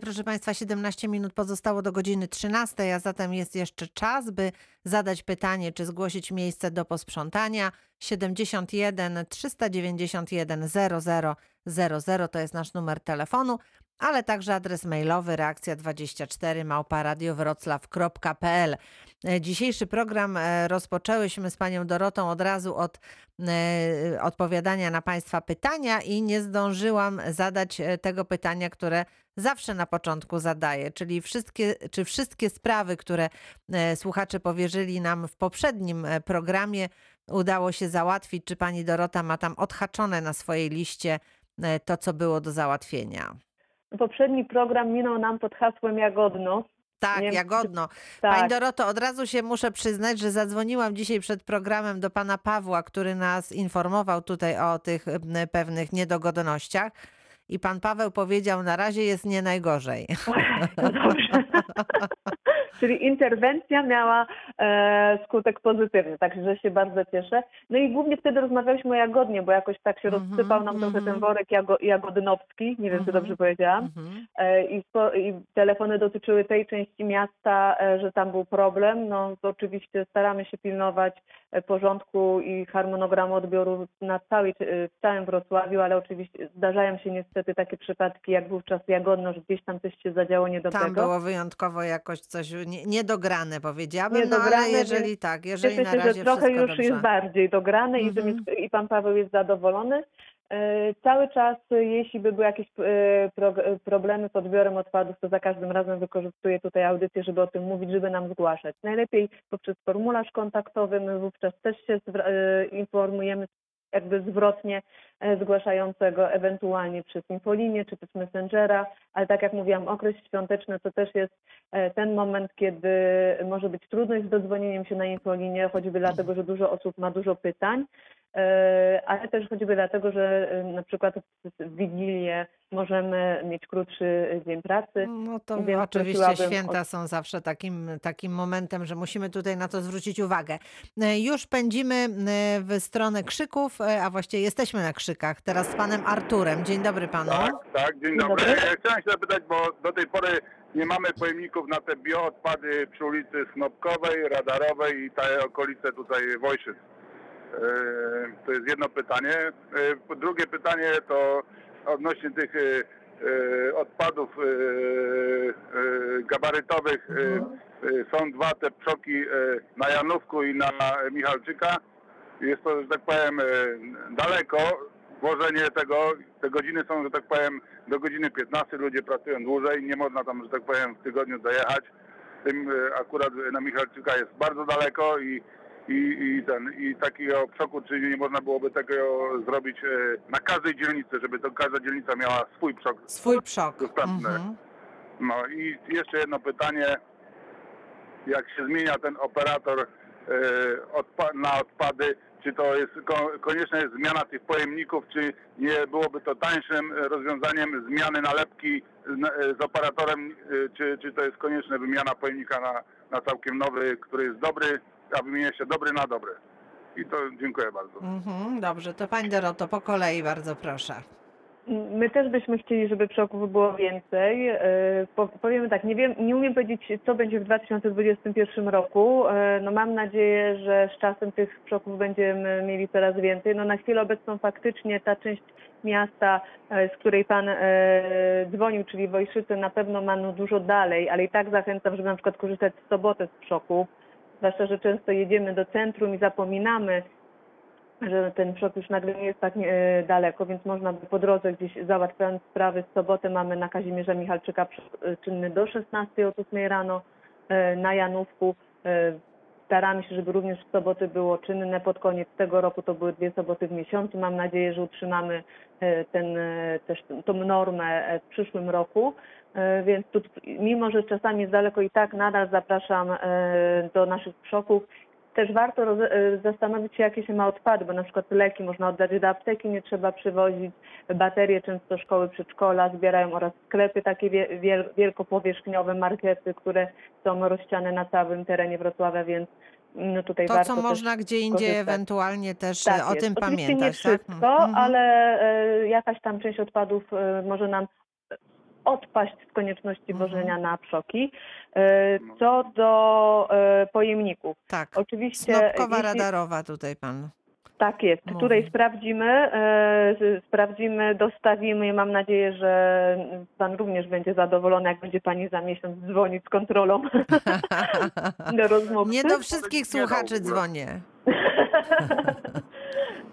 Proszę 0.00 0.24
Państwa, 0.24 0.54
17 0.54 1.08
minut 1.08 1.32
pozostało 1.32 1.82
do 1.82 1.92
godziny 1.92 2.28
13, 2.28 2.94
a 2.94 2.98
zatem 2.98 3.34
jest 3.34 3.56
jeszcze 3.56 3.86
czas, 3.86 4.30
by 4.30 4.52
zadać 4.84 5.22
pytanie, 5.22 5.72
czy 5.72 5.84
zgłosić 5.84 6.32
miejsce 6.32 6.70
do 6.70 6.84
posprzątania. 6.84 7.72
71 7.98 9.18
391 9.28 10.68
00 10.68 11.36
00 11.66 12.28
to 12.28 12.38
jest 12.38 12.54
nasz 12.54 12.74
numer 12.74 13.00
telefonu, 13.00 13.58
ale 13.98 14.22
także 14.22 14.54
adres 14.54 14.84
mailowy 14.84 15.36
reakcja24 15.36 16.64
małparadiowroclaw.pl. 16.64 18.76
E, 19.28 19.40
Dzisiejszy 19.40 19.86
program 19.86 20.36
e, 20.36 20.68
rozpoczęłyśmy 20.68 21.50
z 21.50 21.56
panią 21.56 21.86
Dorotą 21.86 22.30
od 22.30 22.40
razu 22.40 22.76
od 22.76 22.98
e, 23.48 24.22
odpowiadania 24.22 24.90
na 24.90 25.02
państwa 25.02 25.40
pytania 25.40 26.00
i 26.00 26.22
nie 26.22 26.42
zdążyłam 26.42 27.20
zadać 27.30 27.80
tego 28.02 28.24
pytania, 28.24 28.70
które 28.70 29.04
zawsze 29.36 29.74
na 29.74 29.86
początku 29.86 30.38
zadaję, 30.38 30.90
czyli 30.90 31.20
wszystkie, 31.20 31.74
czy 31.90 32.04
wszystkie 32.04 32.50
sprawy, 32.50 32.96
które 32.96 33.28
słuchacze 33.94 34.40
powierzyli 34.40 35.00
nam 35.00 35.28
w 35.28 35.36
poprzednim 35.36 36.06
programie, 36.24 36.88
udało 37.28 37.72
się 37.72 37.88
załatwić, 37.88 38.44
czy 38.44 38.56
pani 38.56 38.84
Dorota 38.84 39.22
ma 39.22 39.38
tam 39.38 39.54
odhaczone 39.56 40.20
na 40.20 40.32
swojej 40.32 40.70
liście 40.70 41.20
to, 41.84 41.96
co 41.96 42.12
było 42.12 42.40
do 42.40 42.52
załatwienia. 42.52 43.34
Poprzedni 43.98 44.44
program 44.44 44.88
minął 44.92 45.18
nam 45.18 45.38
pod 45.38 45.54
hasłem 45.54 45.98
Jagodno. 45.98 46.64
Tak, 46.98 47.20
Nie 47.20 47.28
Jagodno. 47.28 47.88
Tak, 48.20 48.34
Pani 48.36 48.48
Doroto, 48.48 48.86
od 48.86 48.98
razu 48.98 49.26
się 49.26 49.42
muszę 49.42 49.70
przyznać, 49.70 50.18
że 50.18 50.30
zadzwoniłam 50.30 50.96
dzisiaj 50.96 51.20
przed 51.20 51.42
programem 51.42 52.00
do 52.00 52.10
pana 52.10 52.38
Pawła, 52.38 52.82
który 52.82 53.14
nas 53.14 53.52
informował 53.52 54.22
tutaj 54.22 54.58
o 54.58 54.78
tych 54.78 55.04
pewnych 55.52 55.92
niedogodnościach. 55.92 56.92
I 57.48 57.58
pan 57.58 57.80
Paweł 57.80 58.10
powiedział, 58.10 58.62
na 58.62 58.76
razie 58.76 59.02
jest 59.02 59.24
nie 59.26 59.42
najgorzej. 59.42 60.06
to 60.76 60.82
dobrze. 61.02 61.44
Czyli 62.80 63.04
interwencja 63.06 63.82
miała 63.82 64.26
e, 64.58 65.18
skutek 65.24 65.60
pozytywny, 65.60 66.18
także 66.18 66.56
się 66.56 66.70
bardzo 66.70 67.04
cieszę. 67.04 67.42
No 67.70 67.78
i 67.78 67.90
głównie 67.90 68.16
wtedy 68.16 68.40
rozmawialiśmy 68.40 68.90
o 68.90 68.94
Jagodnie, 68.94 69.42
bo 69.42 69.52
jakoś 69.52 69.76
tak 69.82 70.00
się 70.00 70.08
Mhm, 70.08 70.28
rozsypał 70.30 70.64
nam 70.64 70.78
trochę 70.78 70.98
mhm. 70.98 71.04
ten 71.04 71.20
worek 71.20 71.50
jago, 71.50 71.76
jagodnowski, 71.80 72.76
nie 72.78 72.90
wiem, 72.90 73.04
czy 73.04 73.10
Mhm. 73.10 73.12
dobrze 73.12 73.36
powiedziałam. 73.36 73.84
Mhm. 73.84 74.26
E, 74.38 74.64
I, 74.64 74.82
spo, 74.82 75.12
I 75.14 75.34
telefony 75.54 75.98
dotyczyły 75.98 76.44
tej 76.44 76.66
części 76.66 77.04
miasta, 77.04 77.76
e, 77.80 78.00
że 78.00 78.12
tam 78.12 78.30
był 78.30 78.44
problem. 78.44 79.08
No 79.08 79.36
to 79.40 79.48
oczywiście 79.48 80.06
staramy 80.10 80.44
się 80.44 80.58
pilnować 80.58 81.14
porządku 81.62 82.40
i 82.40 82.66
harmonogramu 82.66 83.34
odbioru 83.34 83.86
na 84.00 84.20
całej, 84.30 84.50
e, 84.50 84.88
w 84.88 85.00
całym 85.02 85.24
Wrocławiu, 85.24 85.80
ale 85.80 85.96
oczywiście 85.96 86.48
zdarzają 86.56 86.98
się 86.98 87.10
niestety 87.10 87.54
takie 87.54 87.76
przypadki, 87.76 88.32
jak 88.32 88.48
wówczas 88.48 88.80
Jagodno, 88.88 89.32
że 89.32 89.40
gdzieś 89.40 89.64
tam 89.64 89.80
coś 89.80 89.92
się 90.02 90.12
zadziało 90.12 90.48
niedobrego. 90.48 90.84
Tam 90.84 90.94
było 90.94 91.20
wyjątkowo 91.20 91.82
jakoś 91.82 92.20
coś 92.20 92.52
nie, 92.66 92.84
niedograne, 92.86 93.60
powiedziałabym, 93.60 94.18
no 94.20 94.24
Niedograne, 94.24 94.56
ale 94.56 94.70
jeżeli 94.70 95.18
tak, 95.18 95.46
jeżeli 95.46 95.76
Cieszę 95.76 95.84
na 95.84 95.90
się, 95.92 95.98
razie 95.98 96.14
że 96.18 96.24
trochę 96.24 96.50
już 96.50 96.66
dobrze. 96.68 96.82
jest 96.82 96.96
bardziej 96.96 97.48
dograne 97.50 98.00
i, 98.00 98.08
Mhm. 98.08 98.44
i 98.58 98.70
pan 98.70 98.88
Paweł 98.88 99.16
jest 99.16 99.30
zadowolony. 99.30 100.04
E, 100.54 100.94
Cały 101.02 101.28
czas, 101.28 101.56
e, 101.70 101.84
jeśli 101.84 102.20
by 102.20 102.32
były 102.32 102.44
jakieś 102.44 102.66
e, 102.78 103.30
pro, 103.34 103.54
problemy 103.84 104.28
z 104.28 104.36
odbiorem 104.36 104.76
odpadów, 104.76 105.16
to 105.20 105.28
za 105.28 105.40
każdym 105.40 105.70
razem 105.70 105.98
wykorzystuję 105.98 106.60
tutaj 106.60 106.84
audycję, 106.84 107.22
żeby 107.22 107.42
o 107.42 107.46
tym 107.46 107.62
mówić, 107.62 107.90
żeby 107.90 108.10
nam 108.10 108.28
zgłaszać. 108.28 108.76
Najlepiej 108.82 109.28
poprzez 109.50 109.76
formularz 109.84 110.30
kontaktowy, 110.30 111.00
my 111.00 111.18
wówczas 111.18 111.52
też 111.62 111.76
się 111.86 112.00
informujemy 112.72 113.46
jakby 113.92 114.20
zwrotnie 114.20 114.82
zgłaszającego, 115.40 116.32
ewentualnie 116.32 117.02
przez 117.02 117.22
infolinię 117.30 117.84
czy 117.84 117.96
przez 117.96 118.14
Messengera, 118.14 118.86
ale 119.12 119.26
tak 119.26 119.42
jak 119.42 119.52
mówiłam, 119.52 119.88
okres 119.88 120.16
świąteczny 120.26 120.80
to 120.80 120.92
też 120.92 121.14
jest 121.14 121.34
ten 121.94 122.14
moment, 122.14 122.54
kiedy 122.54 122.88
może 123.44 123.68
być 123.68 123.88
trudność 123.88 124.24
z 124.24 124.28
dodzwonieniem 124.28 124.84
się 124.84 124.96
na 124.96 125.04
infolinię, 125.04 125.68
choćby 125.72 125.98
dlatego, 126.00 126.34
że 126.34 126.44
dużo 126.44 126.70
osób 126.70 126.98
ma 126.98 127.10
dużo 127.10 127.36
pytań, 127.36 127.84
ale 129.06 129.28
też 129.28 129.48
choćby 129.48 129.74
dlatego, 129.74 130.12
że 130.12 130.50
e, 130.50 130.64
na 130.64 130.82
przykład 130.82 131.14
w 131.60 131.76
Wigilię 131.76 132.46
możemy 132.72 133.42
mieć 133.44 133.66
krótszy 133.66 134.40
dzień 134.46 134.62
pracy. 134.62 135.06
No 135.08 135.40
to 135.40 135.62
Więc 135.62 135.82
oczywiście 135.82 136.36
święta 136.36 136.80
o- 136.80 136.84
są 136.84 137.06
zawsze 137.06 137.40
takim, 137.40 137.90
takim 138.02 138.32
momentem, 138.32 138.84
że 138.86 138.94
musimy 138.94 139.30
tutaj 139.30 139.56
na 139.56 139.68
to 139.68 139.80
zwrócić 139.80 140.20
uwagę. 140.20 140.58
E, 141.02 141.20
Już 141.20 141.46
pędzimy 141.46 141.94
e, 141.94 142.06
w 142.60 142.72
stronę 142.80 143.22
krzyków, 143.22 143.80
e, 143.80 144.02
a 144.02 144.10
właściwie 144.10 144.42
jesteśmy 144.42 144.82
na 144.82 144.92
krzykach. 144.92 145.40
Teraz 145.40 145.68
z 145.70 145.74
panem 145.74 146.00
Arturem. 146.06 146.64
Dzień 146.64 146.82
dobry 146.82 147.08
panu. 147.08 147.30
Tak, 147.30 147.52
tak, 147.74 147.92
dzień 147.92 148.02
Dzień 148.10 148.18
dobry. 148.18 148.44
dobry. 148.46 148.60
Ja 148.66 148.76
Chciałem 148.80 149.02
się 149.02 149.10
zapytać, 149.10 149.42
bo 149.48 149.56
do 149.82 149.92
tej 149.92 150.06
pory 150.06 150.28
nie 150.74 150.86
mamy 150.86 151.08
pojemników 151.20 151.68
na 151.68 151.76
te 151.80 151.96
bioodpady 151.96 152.86
przy 152.86 153.04
ulicy 153.04 153.44
Snopkowej, 153.54 154.28
Radarowej 154.28 155.04
i 155.04 155.10
te 155.10 155.44
okolice 155.46 155.92
tutaj 155.92 156.20
Wojszyc. 156.40 156.76
Yy, 157.62 158.32
To 158.46 158.52
jest 158.52 158.68
jedno 158.68 158.88
pytanie. 158.88 159.52
Yy, 160.10 160.16
Drugie 160.16 160.46
pytanie 160.46 160.90
to 161.08 161.42
odnośnie 161.86 162.30
tych 162.30 162.52
e, 162.56 163.76
odpadów 163.76 164.28
e, 164.38 164.42
e, 164.42 166.22
gabarytowych 166.22 167.08
e, 167.10 167.14
e, 167.88 168.18
są 168.18 168.32
dwa 168.32 168.50
te 168.50 168.70
przoki 168.70 169.16
e, 169.16 169.24
na 169.76 169.88
Janówku 169.88 170.42
i 170.42 170.54
na 170.54 170.70
Michalczyka. 171.12 171.76
Jest 172.40 172.62
to, 172.64 172.82
że 172.82 172.88
tak 172.88 173.00
powiem, 173.00 173.40
e, 173.40 173.44
daleko. 174.10 174.58
Włożenie 175.20 175.70
tego, 175.70 176.12
te 176.40 176.50
godziny 176.50 176.84
są, 176.88 177.04
że 177.04 177.10
tak 177.10 177.22
powiem, 177.24 177.60
do 177.88 177.98
godziny 177.98 178.30
15. 178.30 178.76
Ludzie 178.76 179.02
pracują 179.02 179.44
dłużej. 179.44 179.82
Nie 179.82 179.96
można 179.96 180.24
tam, 180.24 180.42
że 180.44 180.48
tak 180.50 180.62
powiem, 180.62 180.94
w 180.94 181.02
tygodniu 181.02 181.38
dojechać. 181.38 181.84
Tym 182.44 182.70
e, 182.70 182.94
akurat 183.00 183.30
na 183.52 183.60
Michalczyka 183.60 184.16
jest 184.16 184.32
bardzo 184.38 184.64
daleko 184.64 185.18
i, 185.18 185.42
i, 185.88 185.92
i 186.38 186.42
ten, 186.46 186.72
i 186.78 186.94
takiego 186.96 187.48
przoku, 187.48 187.80
czyli 187.82 188.10
nie 188.10 188.16
można 188.16 188.40
byłoby 188.40 188.70
tego 188.70 188.94
zrobić 189.46 189.76
e, 189.84 189.88
na 190.30 190.38
każdej 190.38 190.76
dzielnicy, 190.76 191.18
żeby 191.22 191.38
to 191.38 191.50
każda 191.50 191.80
dzielnica 191.80 192.16
miała 192.16 192.46
swój 192.56 192.74
przok 192.74 192.96
Swój 193.06 193.42
przok. 193.42 193.78
dostępny. 193.78 194.28
Mhm. 194.28 194.56
No 195.20 195.46
i 195.46 195.78
jeszcze 195.88 196.18
jedno 196.18 196.40
pytanie. 196.40 196.96
Jak 198.26 198.50
się 198.50 198.66
zmienia 198.66 198.94
ten 199.02 199.16
operator 199.20 199.80
e, 199.80 199.86
odpa- 200.92 201.34
na 201.34 201.60
odpady, 201.60 202.16
czy 202.44 202.52
to 202.52 202.76
jest 202.76 202.92
ko- 203.04 203.30
konieczna 203.40 203.78
jest 203.78 203.94
zmiana 203.94 204.24
tych 204.24 204.40
pojemników, 204.42 205.04
czy 205.12 205.32
nie 205.58 205.86
byłoby 205.90 206.20
to 206.20 206.34
tańszym 206.34 206.92
rozwiązaniem 206.92 207.86
zmiany 207.88 208.20
nalepki 208.22 208.82
z, 209.06 209.20
z 209.60 209.64
operatorem, 209.64 210.30
e, 210.30 210.68
czy, 210.76 210.98
czy 211.02 211.12
to 211.12 211.24
jest 211.24 211.36
konieczna 211.36 211.78
wymiana 211.78 212.14
pojemnika 212.14 212.60
na, 212.60 212.82
na 213.10 213.20
całkiem 213.20 213.58
nowy, 213.58 213.96
który 213.96 214.24
jest 214.24 214.38
dobry, 214.38 214.80
a 215.18 215.22
wymienia 215.22 215.52
się 215.52 215.66
dobry 215.66 215.92
na 215.92 216.06
dobry. 216.06 216.32
I 216.96 217.04
to 217.04 217.16
dziękuję 217.40 217.66
bardzo. 217.72 217.98
Mhm, 218.00 218.60
dobrze, 218.60 218.94
to 218.94 219.08
pani 219.08 219.28
Doroto, 219.28 219.68
po 219.68 219.80
kolei 219.80 220.22
bardzo 220.22 220.56
proszę. 220.56 220.94
My 221.90 222.10
też 222.10 222.28
byśmy 222.28 222.58
chcieli, 222.58 222.88
żeby 222.88 223.08
przoków 223.08 223.52
było 223.52 223.72
więcej. 223.74 224.48
E, 224.48 224.60
po- 225.16 225.28
Powiemy 225.28 225.68
tak, 225.68 225.84
nie 225.84 225.94
wiem, 225.94 226.14
nie 226.18 226.36
umiem 226.36 226.54
powiedzieć, 226.54 226.80
co 227.06 227.14
będzie 227.14 227.40
w 227.40 227.44
2021 227.44 228.68
roku. 228.68 229.28
E, 229.28 229.60
No 229.62 229.70
mam 229.70 229.94
nadzieję, 229.94 230.56
że 230.58 230.88
z 230.96 231.00
czasem 231.00 231.32
tych 231.32 231.60
przoków 231.64 231.98
będziemy 231.98 232.62
mieli 232.62 232.88
coraz 232.88 233.16
więcej. 233.16 233.56
No 233.56 233.64
na 233.64 233.76
chwilę 233.76 234.02
obecną 234.02 234.38
faktycznie 234.38 235.00
ta 235.00 235.16
część 235.16 235.42
miasta, 235.84 236.40
e, 236.70 236.88
z 236.88 236.92
której 236.92 237.24
pan 237.24 237.48
dzwonił, 238.50 238.84
czyli 238.84 239.08
Wojszyce, 239.08 239.56
na 239.56 239.70
pewno 239.70 240.02
ma 240.02 240.16
no 240.16 240.32
dużo 240.32 240.60
dalej, 240.60 241.10
ale 241.10 241.24
i 241.24 241.28
tak 241.28 241.50
zachęcam, 241.50 241.96
żeby 241.96 242.08
na 242.08 242.14
przykład 242.14 242.36
korzystać 242.36 242.72
w 242.84 242.88
sobotę 242.88 243.26
z 243.26 243.44
przoków. 243.44 243.86
Zwłaszcza, 244.44 244.66
że 244.66 244.78
często 244.78 245.12
jedziemy 245.12 245.54
do 245.54 245.64
centrum 245.64 246.14
i 246.14 246.18
zapominamy, 246.18 247.02
że 248.02 248.32
ten 248.34 248.54
przok 248.54 248.76
już 248.76 248.88
nagle 248.88 249.14
nie 249.14 249.24
jest 249.24 249.40
tak 249.40 249.54
e, 249.56 250.02
daleko, 250.02 250.46
więc 250.46 250.64
można 250.64 250.92
by 250.92 251.06
po 251.06 251.18
drodze 251.18 251.52
gdzieś 251.52 251.72
załatwiając 251.86 252.42
sprawy. 252.42 252.82
W 252.82 252.94
sobotę 252.94 253.30
mamy 253.30 253.56
na 253.56 253.68
Kazimierza 253.68 254.14
Michalczyka 254.14 254.66
e, 255.02 255.16
czynny 255.16 255.50
do 255.50 255.66
16 255.66 256.28
od 256.28 256.38
8 256.38 256.66
rano, 256.66 257.02
e, 257.48 257.76
na 257.76 257.94
Janówku. 257.94 258.54
Staramy 259.66 260.02
się, 260.02 260.14
żeby 260.14 260.32
również 260.32 260.58
w 260.64 260.72
soboty 260.72 261.08
było 261.08 261.38
czynne. 261.38 261.80
Pod 261.80 261.98
koniec 261.98 262.28
tego 262.36 262.60
roku 262.60 262.82
to 262.82 262.94
były 262.94 263.12
dwie 263.12 263.30
soboty 263.30 263.68
w 263.68 263.72
miesiącu. 263.72 264.18
Mam 264.18 264.36
nadzieję, 264.36 264.74
że 264.74 264.82
utrzymamy 264.82 265.42
ten, 266.12 266.26
też 266.86 267.04
tą 267.24 267.34
normę 267.34 268.20
w 268.26 268.28
przyszłym 268.28 268.70
roku. 268.70 269.14
E, 269.54 269.82
Więc 269.82 270.06
tu, 270.06 270.20
mimo, 270.46 270.90
że 270.90 271.02
czasami 271.02 271.40
jest 271.40 271.52
daleko 271.52 271.80
i 271.80 271.90
tak 271.90 272.12
nadal 272.12 272.48
zapraszam 272.50 273.10
e, 273.10 273.18
do 273.94 274.06
naszych 274.06 274.34
przoków 274.36 274.82
też 275.34 275.52
warto 275.52 275.82
e, 275.82 276.38
zastanowić 276.42 276.94
się, 276.94 277.02
jakie 277.02 277.26
się 277.26 277.34
ma 277.34 277.46
odpady, 277.48 277.84
bo 277.84 277.92
na 277.92 278.04
przykład 278.04 278.26
leki 278.30 278.62
można 278.64 278.88
oddać 278.88 279.20
do 279.20 279.28
apteki, 279.28 279.68
nie 279.68 279.82
trzeba 279.82 280.12
przywozić, 280.12 280.70
baterie 281.14 281.62
często 281.62 281.98
szkoły, 281.98 282.28
przedszkola 282.28 282.88
zbierają 282.88 283.32
oraz 283.32 283.52
sklepy 283.66 284.02
takie 284.02 284.30
wie- 284.30 284.58
wiel, 284.60 284.90
wielkopowierzchniowe, 284.96 285.94
markety, 285.94 286.54
które 286.54 286.86
są 287.24 287.48
rozsiane 287.48 287.92
na 287.92 288.04
całym 288.04 288.44
terenie 288.44 288.78
Wrocławia, 288.78 289.24
więc 289.24 289.48
no 289.94 290.22
tutaj 290.22 290.46
To, 290.46 290.54
warto 290.54 290.76
co 290.76 290.82
można 290.82 291.16
gdzie 291.16 291.38
indziej 291.38 291.68
korzystać. 291.68 291.94
ewentualnie 291.94 292.54
też 292.54 292.84
Tak 292.84 292.94
o 293.10 293.14
jest. 293.14 293.26
tym 293.26 293.34
Oczywiście 293.36 293.66
pamiętać. 293.66 294.04
nie 294.04 294.10
tak? 294.12 294.20
wszystko, 294.22 294.46
Mhm. 294.52 294.74
ale 294.74 295.38
jakaś 295.88 296.20
tam 296.20 296.40
część 296.40 296.60
odpadów 296.60 297.02
może 297.46 297.68
nam 297.68 297.86
odpaść 298.84 299.32
z 299.50 299.52
konieczności 299.52 300.12
Mhm. 300.12 300.18
wożenia 300.30 300.58
na 300.58 300.78
przoki. 300.78 301.32
E, 301.76 302.18
Co 302.38 302.64
do 302.74 303.48
e, 303.50 303.86
pojemników. 303.92 304.56
Tak. 304.68 304.88
Oczywiście 304.98 305.54
Snopkowa 305.54 305.96
jeśli- 305.96 306.02
radarowa 306.20 306.62
tutaj 306.62 306.96
pan. 306.96 307.28
tak 307.78 308.02
jest. 308.02 308.26
Mówi. 308.26 308.40
Tutaj 308.40 308.66
sprawdzimy, 308.68 309.24
e, 309.52 310.16
sprawdzimy, 310.48 311.14
dostawimy 311.14 311.86
i 311.88 311.92
mam 311.92 312.12
nadzieję, 312.12 312.52
że 312.52 312.70
Pan 313.58 313.74
również 313.74 314.06
będzie 314.08 314.34
zadowolony, 314.34 314.88
jak 314.88 315.00
będzie 315.00 315.20
Pani 315.20 315.48
za 315.48 315.60
miesiąc 315.60 315.96
dzwonić 316.06 316.44
z 316.44 316.48
kontrolą 316.48 317.02
do 318.58 318.68
rozmówcy. 318.68 319.12
Nie 319.14 319.22
do 319.22 319.38
wszystkich 319.38 319.86
słuchaczy 319.86 320.40
dzwonię. 320.40 320.86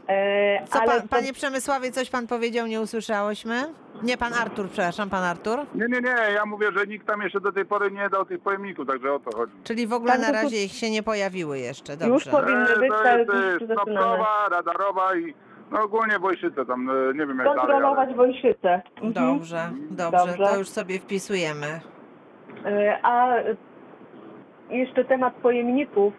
E, 0.08 0.66
Co 0.68 0.80
ale 0.82 0.92
pan, 0.92 1.02
to- 1.02 1.08
panie 1.08 1.34
Przemysławie, 1.34 1.92
coś 1.92 2.10
pan 2.10 2.28
powiedział, 2.28 2.68
nie 2.68 2.82
usłyszałyśmy? 2.82 3.56
Nie, 4.04 4.18
pan 4.18 4.34
Artur, 4.34 4.70
przepraszam, 4.70 5.10
pan 5.10 5.24
Artur. 5.24 5.60
Nie, 5.76 5.86
nie, 5.88 6.02
nie, 6.02 6.16
ja 6.36 6.46
mówię, 6.46 6.68
że 6.78 6.88
nikt 6.88 7.08
tam 7.08 7.22
jeszcze 7.22 7.42
do 7.42 7.52
tej 7.52 7.66
pory 7.66 7.92
nie 7.92 8.10
dał 8.10 8.26
tych 8.26 8.40
pojemników, 8.42 8.88
także 8.88 9.14
o 9.14 9.20
to 9.20 9.38
chodzi. 9.38 9.54
Czyli 9.64 9.88
w 9.88 9.94
ogóle 9.94 10.18
na 10.18 10.32
razie 10.32 10.64
ich 10.64 10.72
się 10.72 10.92
nie 10.92 11.04
pojawiły 11.04 11.60
jeszcze, 11.60 11.94
Już 11.94 12.00
dobrze. 12.02 12.32
powinny 12.32 12.70
E, 12.76 12.80
być, 12.80 12.90
to 12.90 12.96
ale 13.00 13.20
jest 13.20 13.34
już 13.34 13.56
e, 13.56 13.60
się 13.60 13.68
zaczynamy. 13.68 13.92
Snopkowa, 13.98 14.50
radarowa 14.52 15.16
i 15.16 15.34
no 15.72 15.82
ogólnie 15.84 16.20
Wojszyce 16.20 16.66
tam, 16.66 16.90
e, 16.90 16.94
nie 17.14 17.26
wiem 17.26 17.38
jak 17.38 17.48
Kontrolować 17.48 17.98
dalej. 18.10 18.16
Wojszyce. 18.16 18.82
Mhm. 19.02 19.14
Dobrze, 19.14 19.70
dobrze, 19.92 20.18
Dobrze. 20.28 20.38
to 20.46 20.58
już 20.58 20.70
sobie 20.70 21.00
wpisujemy. 21.00 21.80
A 23.04 23.34
jeszcze 24.70 25.06
temat 25.06 25.34
pojemników, 25.34 26.14